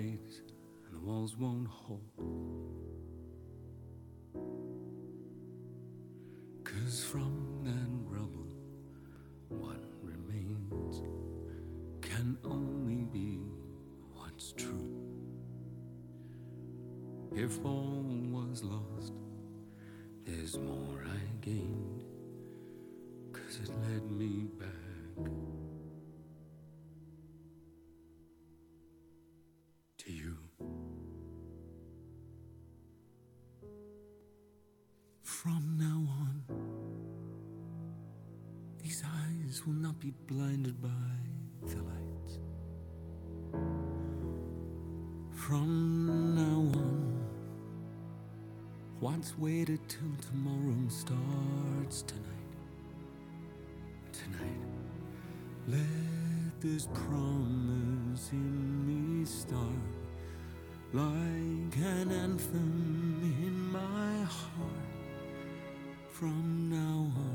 And 0.00 0.18
the 0.92 0.98
walls 0.98 1.36
won't 1.36 1.68
hold. 1.68 2.00
Cause 6.64 7.04
from 7.04 7.60
that 7.62 8.12
rubble, 8.12 8.56
what 9.48 9.80
remains 10.02 11.02
can 12.00 12.36
only 12.44 13.04
be 13.04 13.38
what's 14.14 14.52
true. 14.52 14.90
If 17.36 17.64
all 17.64 18.04
was 18.30 18.64
lost, 18.64 19.12
there's 20.24 20.58
more 20.58 21.04
I 21.04 21.44
gained, 21.44 22.02
cause 23.32 23.60
it 23.62 23.70
led 23.88 24.10
me 24.10 24.48
back 24.58 24.83
eyes 39.54 39.66
will 39.66 39.74
not 39.74 39.98
be 40.00 40.12
blinded 40.26 40.80
by 40.82 40.88
the 41.68 41.76
light. 41.82 42.38
From 45.30 46.34
now 46.34 46.80
on, 46.80 47.24
what's 49.00 49.38
waited 49.38 49.80
till 49.88 50.16
tomorrow 50.30 50.88
starts 50.88 52.02
tonight. 52.02 52.24
Tonight, 54.12 54.60
let 55.68 56.60
this 56.60 56.88
promise 56.94 58.30
in 58.32 59.20
me 59.20 59.24
start 59.24 59.60
like 60.92 61.76
an 61.76 62.10
anthem 62.10 63.20
in 63.42 63.72
my 63.72 64.24
heart. 64.24 64.70
From 66.10 66.70
now 66.70 67.12
on, 67.16 67.33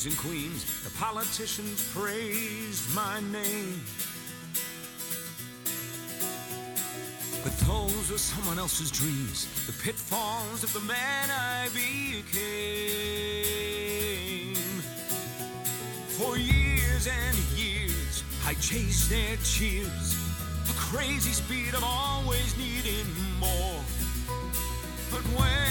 kings 0.00 0.06
and 0.06 0.16
queens. 0.18 0.64
The 0.84 0.90
politicians 0.98 1.92
praised 1.94 2.94
my 2.94 3.20
name. 3.32 3.80
But 7.42 7.56
those 7.60 8.10
were 8.10 8.18
someone 8.18 8.58
else's 8.58 8.90
dreams, 8.90 9.46
the 9.66 9.72
pitfalls 9.82 10.62
of 10.64 10.72
the 10.72 10.80
man 10.80 11.30
I 11.30 11.68
became. 11.68 12.14
For 16.08 16.36
years 16.38 17.06
and 17.06 17.36
years, 17.56 18.24
I 18.46 18.54
chased 18.54 19.10
their 19.10 19.36
cheers, 19.42 20.14
a 20.68 20.72
crazy 20.74 21.32
speed 21.32 21.74
of 21.74 21.82
always 21.84 22.56
needing 22.56 23.06
more. 23.38 23.82
But 25.10 25.22
when 25.38 25.69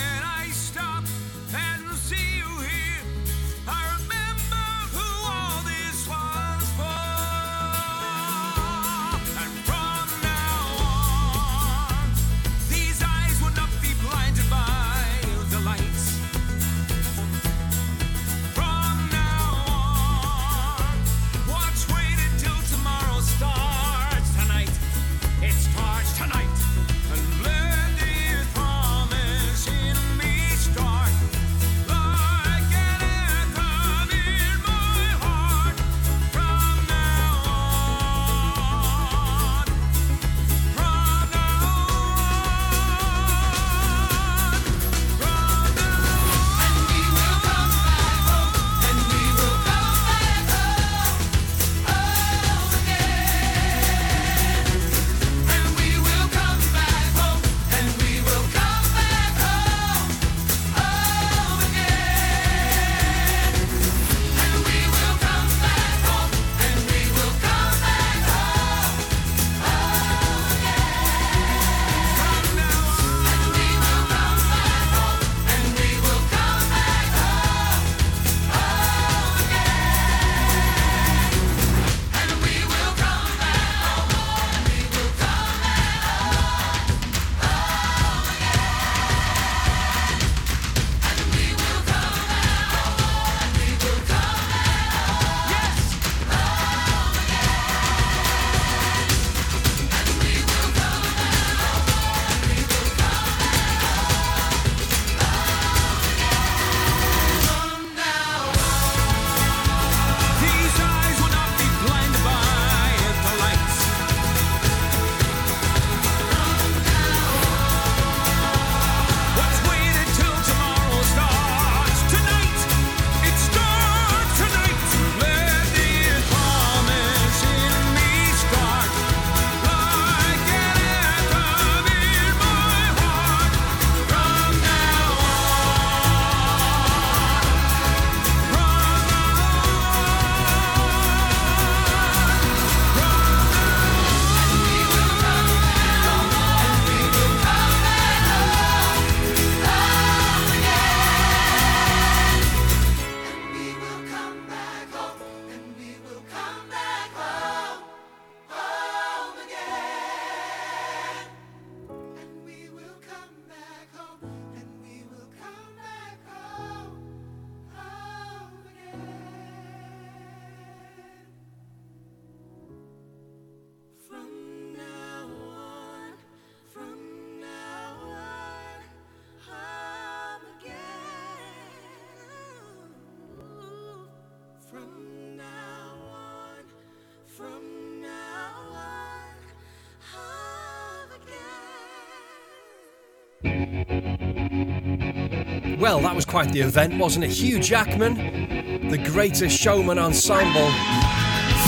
Well, 195.90 196.02
that 196.02 196.16
was 196.16 196.24
quite 196.24 196.52
the 196.52 196.62
event, 196.62 197.00
wasn't 197.00 197.26
it? 197.26 197.32
Hugh 197.32 197.60
Jackman, 197.60 198.90
the 198.90 198.98
greatest 199.00 199.60
showman 199.60 199.98
ensemble 199.98 200.70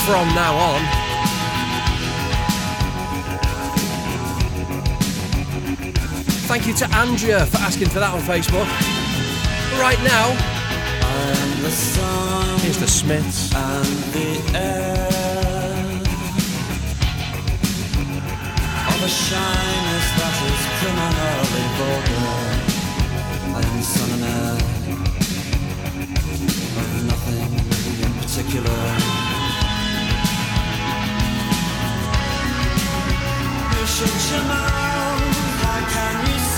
from 0.06 0.28
now 0.36 0.56
on. 0.56 0.82
Thank 6.46 6.68
you 6.68 6.76
to 6.76 6.86
Andrea 6.96 7.48
for 7.48 7.58
asking 7.58 7.90
for 7.90 7.98
that 7.98 8.14
on 8.14 8.22
Facebook. 8.22 8.68
Right 9.80 9.98
now, 10.04 10.30
here's 12.62 12.78
the 12.78 12.86
Smiths. 12.86 13.52
and 13.56 13.86
the 14.14 14.60
air 14.60 15.08
of 18.86 19.04
a 19.04 19.10
shyness 19.10 20.06
that 20.20 20.36
is 20.46 20.62
criminally 20.78 21.66
vulgar. 21.80 22.51
Particular. 28.52 28.84
You 33.72 33.86
shut 33.88 34.32
your 34.32 34.44
mouth. 34.44 35.38
How 35.62 35.80
can 35.94 36.16
you 36.28 36.51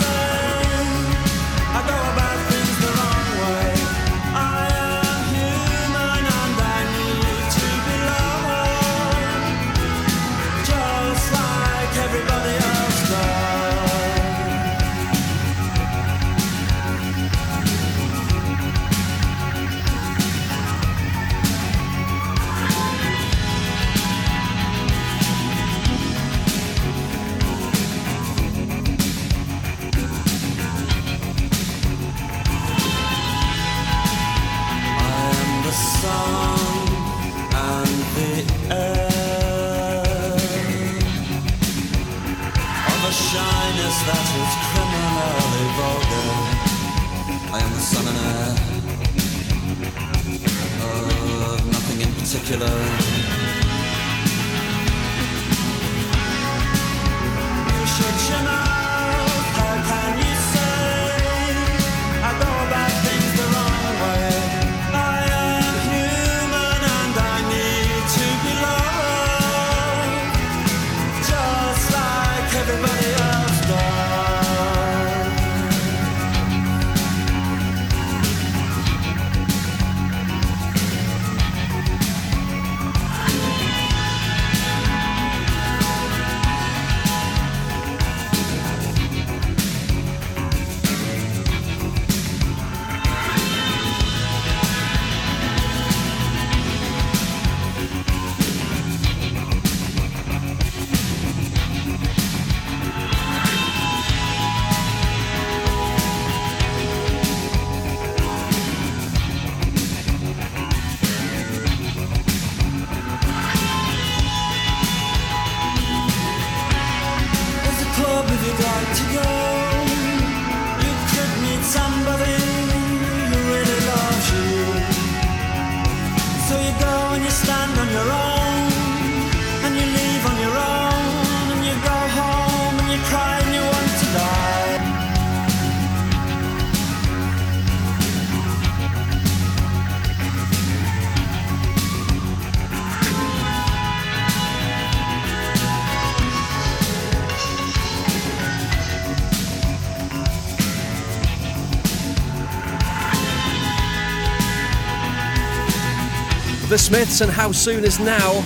Smiths 156.93 157.21
and 157.21 157.31
How 157.31 157.51
Soon 157.51 157.85
Is 157.85 157.99
Now. 157.99 158.41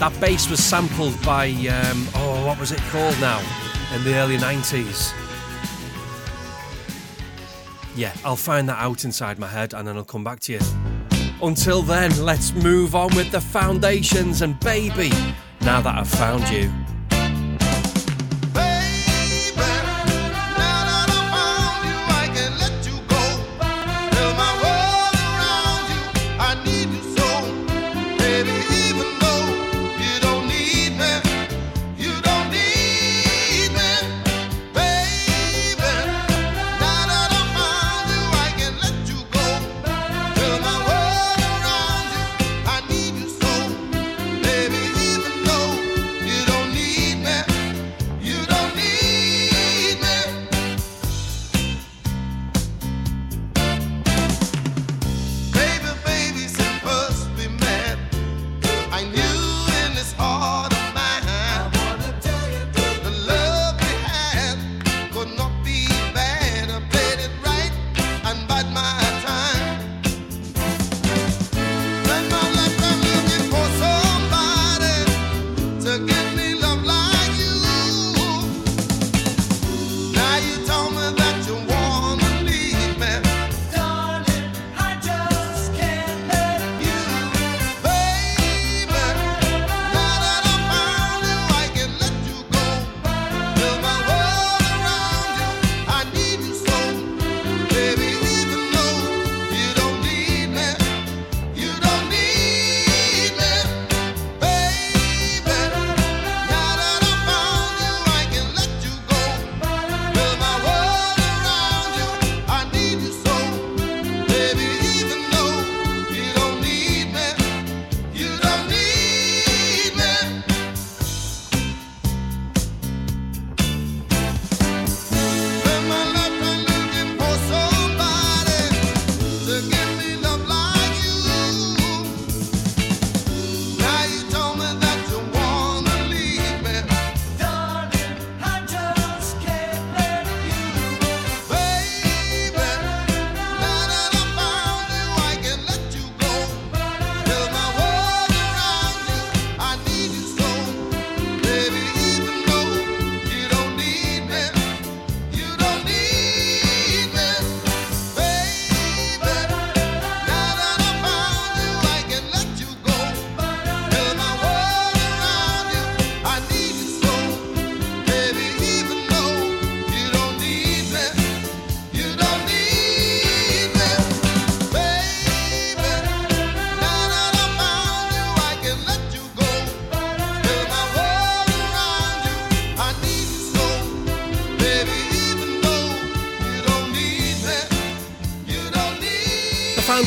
That 0.00 0.12
bass 0.20 0.50
was 0.50 0.58
sampled 0.58 1.14
by, 1.22 1.50
um, 1.50 2.08
oh, 2.16 2.44
what 2.44 2.58
was 2.58 2.72
it 2.72 2.80
called 2.90 3.16
now? 3.20 3.40
In 3.94 4.02
the 4.02 4.16
early 4.16 4.36
90s. 4.36 5.12
Yeah, 7.94 8.12
I'll 8.24 8.34
find 8.34 8.68
that 8.68 8.80
out 8.80 9.04
inside 9.04 9.38
my 9.38 9.46
head 9.46 9.74
and 9.74 9.86
then 9.86 9.96
I'll 9.96 10.02
come 10.02 10.24
back 10.24 10.40
to 10.40 10.54
you. 10.54 10.60
Until 11.40 11.82
then, 11.82 12.10
let's 12.24 12.52
move 12.52 12.96
on 12.96 13.14
with 13.14 13.30
the 13.30 13.40
foundations 13.40 14.42
and 14.42 14.58
baby, 14.58 15.12
now 15.60 15.80
that 15.82 15.96
I've 15.96 16.08
found 16.08 16.48
you. 16.48 16.68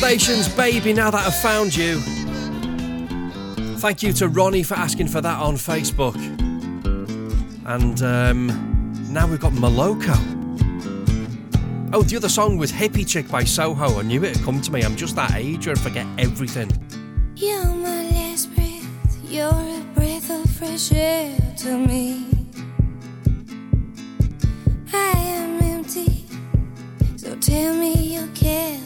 Baby, 0.06 0.92
now 0.92 1.10
that 1.10 1.26
I've 1.26 1.36
found 1.42 1.74
you. 1.74 1.98
Thank 3.80 4.04
you 4.04 4.12
to 4.12 4.28
Ronnie 4.28 4.62
for 4.62 4.74
asking 4.74 5.08
for 5.08 5.20
that 5.20 5.40
on 5.40 5.56
Facebook. 5.56 6.14
And 7.66 8.00
um, 8.02 9.12
now 9.12 9.26
we've 9.26 9.40
got 9.40 9.52
Moloko. 9.54 10.14
Oh, 11.92 12.02
the 12.02 12.16
other 12.16 12.28
song 12.28 12.56
was 12.56 12.70
Hippychick 12.70 13.28
by 13.28 13.42
Soho. 13.42 13.98
I 13.98 14.02
knew 14.02 14.22
it 14.22 14.36
had 14.36 14.44
come 14.44 14.60
to 14.60 14.70
me. 14.70 14.82
I'm 14.82 14.94
just 14.94 15.16
that 15.16 15.34
age 15.34 15.66
where 15.66 15.74
I 15.76 15.78
forget 15.80 16.06
everything. 16.18 16.70
You're 17.34 17.66
my 17.66 18.04
last 18.10 18.54
breath. 18.54 18.88
You're 19.24 19.48
a 19.48 19.84
breath 19.96 20.30
of 20.30 20.48
fresh 20.52 20.92
air 20.92 21.36
to 21.58 21.78
me. 21.78 22.46
I 24.92 25.12
am 25.16 25.60
empty. 25.62 26.24
So 27.16 27.34
tell 27.36 27.74
me 27.74 28.14
you 28.14 28.28
care. 28.28 28.85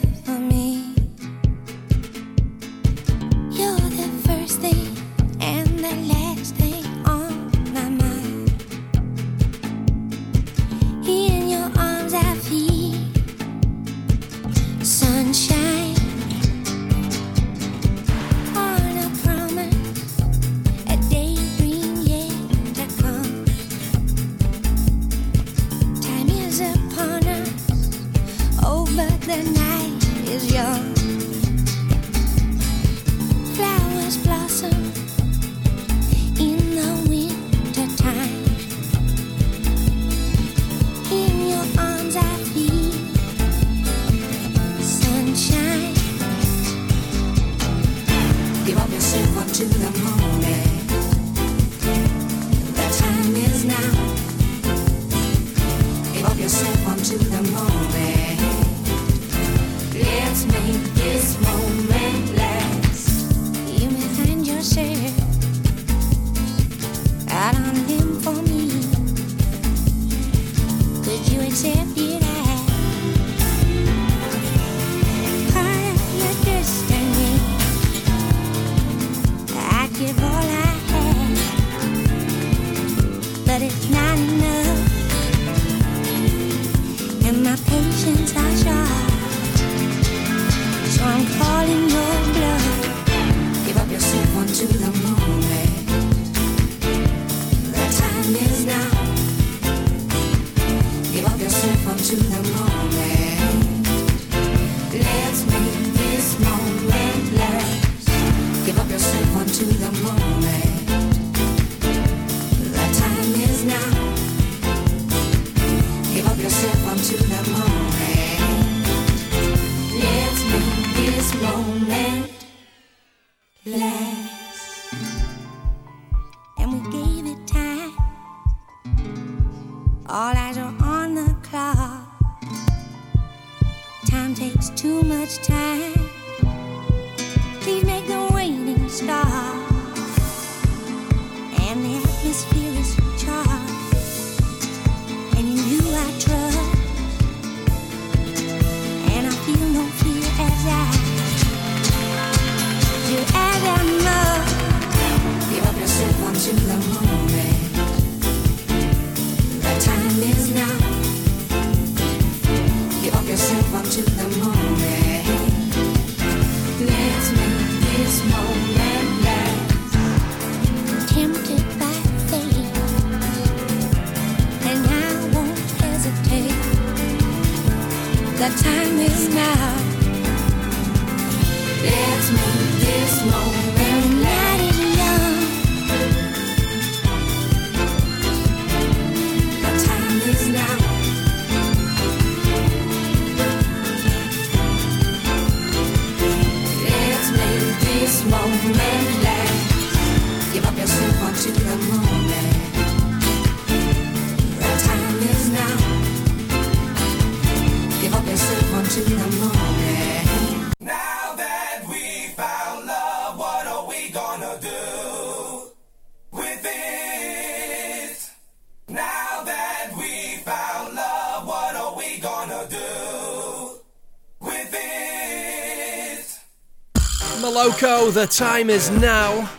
the 228.11 228.27
time 228.27 228.69
is 228.69 228.89
now. 228.89 229.49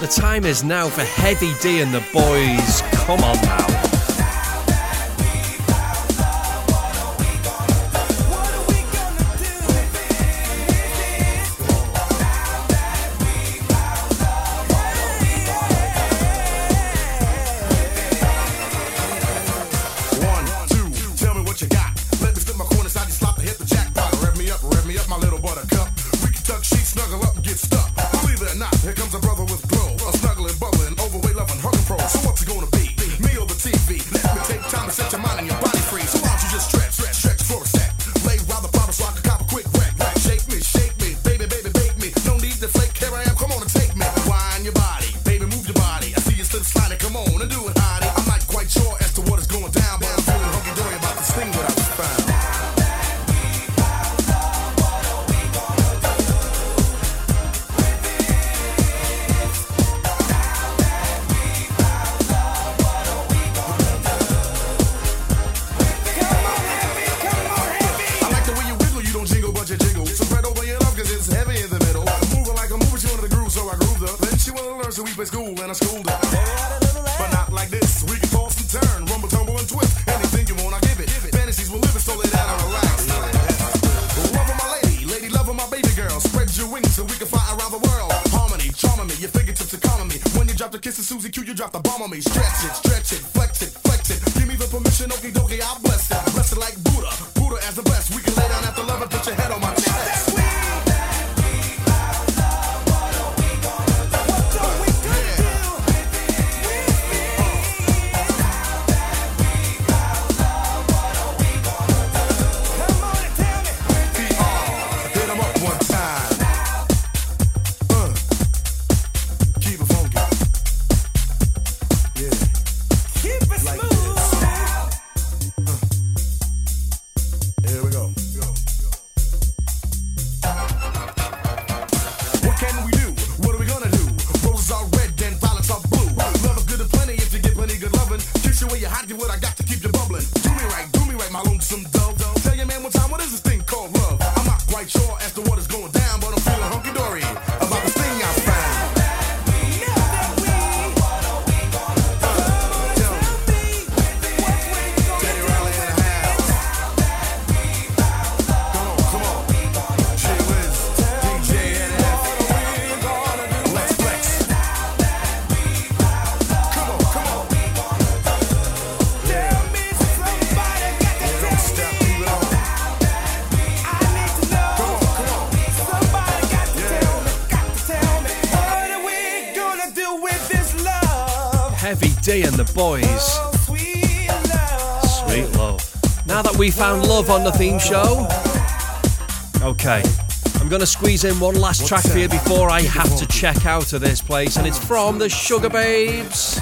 The 0.00 0.06
time 0.06 0.44
is 0.44 0.62
now 0.62 0.88
for 0.88 1.02
Heavy 1.02 1.52
D 1.62 1.80
and 1.80 1.92
the 1.92 2.04
boys. 2.12 2.82
Come 3.06 3.20
on 3.20 3.36
now. 3.36 3.71
And 182.32 182.54
the 182.54 182.64
boys. 182.72 183.04
Sweet 185.18 185.54
love. 185.58 186.26
Now 186.26 186.40
that 186.40 186.56
we 186.56 186.70
found 186.70 187.06
love 187.06 187.28
on 187.28 187.44
the 187.44 187.52
theme 187.52 187.78
show, 187.78 188.26
okay, 189.60 190.02
I'm 190.58 190.70
going 190.70 190.80
to 190.80 190.86
squeeze 190.86 191.24
in 191.24 191.38
one 191.38 191.56
last 191.56 191.86
track 191.86 192.02
for 192.04 192.16
you 192.16 192.28
before 192.28 192.70
I 192.70 192.80
have 192.82 193.14
to 193.18 193.26
check 193.26 193.66
out 193.66 193.92
of 193.92 194.00
this 194.00 194.22
place, 194.22 194.56
and 194.56 194.66
it's 194.66 194.78
from 194.78 195.18
the 195.18 195.26
Sugababes. 195.26 196.58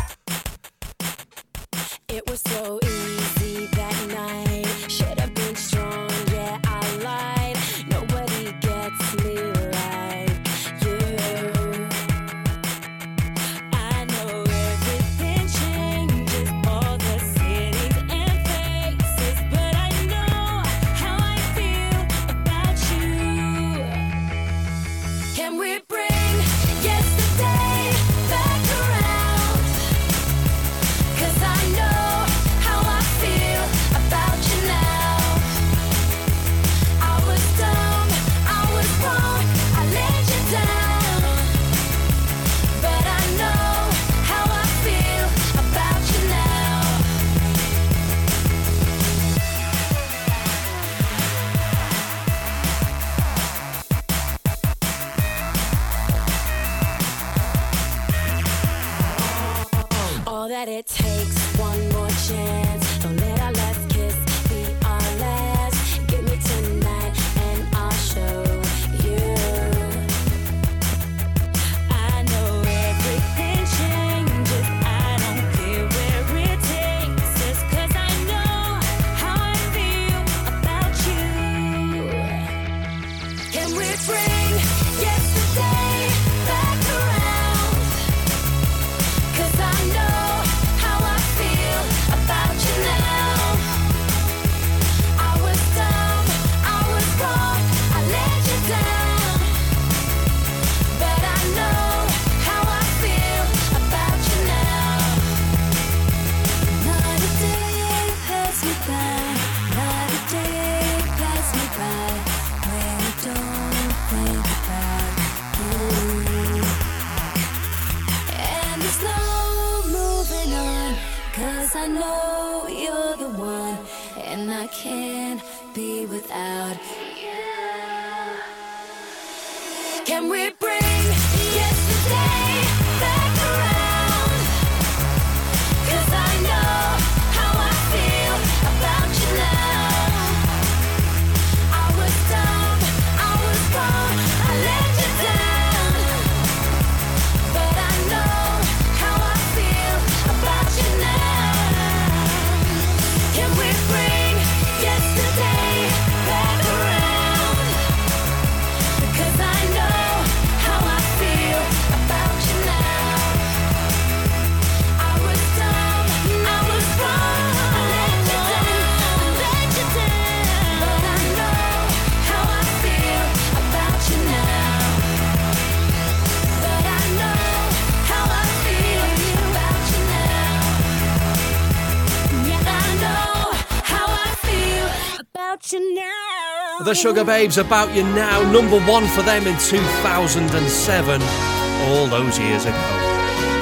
The 186.91 186.97
Sugababes 186.97 187.57
About 187.57 187.95
You 187.95 188.03
Now, 188.03 188.43
number 188.51 188.81
one 188.81 189.07
for 189.07 189.23
them 189.23 189.47
in 189.47 189.57
2007, 189.59 191.23
all 191.23 192.07
those 192.09 192.37
years 192.37 192.65
ago. 192.65 192.75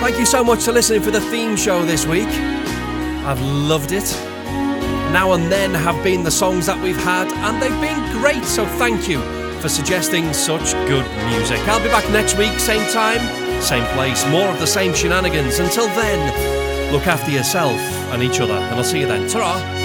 Thank 0.01 0.19
you 0.19 0.25
so 0.25 0.43
much 0.43 0.63
for 0.63 0.73
listening 0.73 1.03
for 1.03 1.11
the 1.11 1.21
theme 1.21 1.55
show 1.55 1.85
this 1.85 2.07
week. 2.07 2.29
I've 3.27 3.43
loved 3.43 3.93
it. 3.93 4.11
Now 5.13 5.35
and 5.35 5.53
then 5.53 5.75
have 5.75 6.03
been 6.03 6.25
the 6.25 6.31
songs 6.31 6.65
that 6.65 6.83
we've 6.83 6.97
had, 6.97 7.31
and 7.31 7.61
they've 7.61 7.81
been 7.83 8.23
great, 8.23 8.45
so 8.45 8.65
thank 8.79 9.07
you 9.07 9.21
for 9.61 9.69
suggesting 9.69 10.33
such 10.33 10.73
good 10.89 11.05
music. 11.29 11.61
I'll 11.69 11.83
be 11.83 11.91
back 11.91 12.09
next 12.09 12.39
week, 12.39 12.59
same 12.59 12.91
time, 12.95 13.21
same 13.61 13.85
place, 13.95 14.27
more 14.29 14.49
of 14.49 14.59
the 14.59 14.67
same 14.67 14.95
shenanigans. 14.95 15.59
Until 15.59 15.89
then, 15.89 16.93
look 16.95 17.07
after 17.07 17.31
yourself 17.31 17.79
and 18.11 18.23
each 18.23 18.41
other, 18.41 18.55
and 18.55 18.77
I'll 18.77 18.85
see 18.85 19.01
you 19.01 19.07
then. 19.07 19.29
ta 19.29 19.78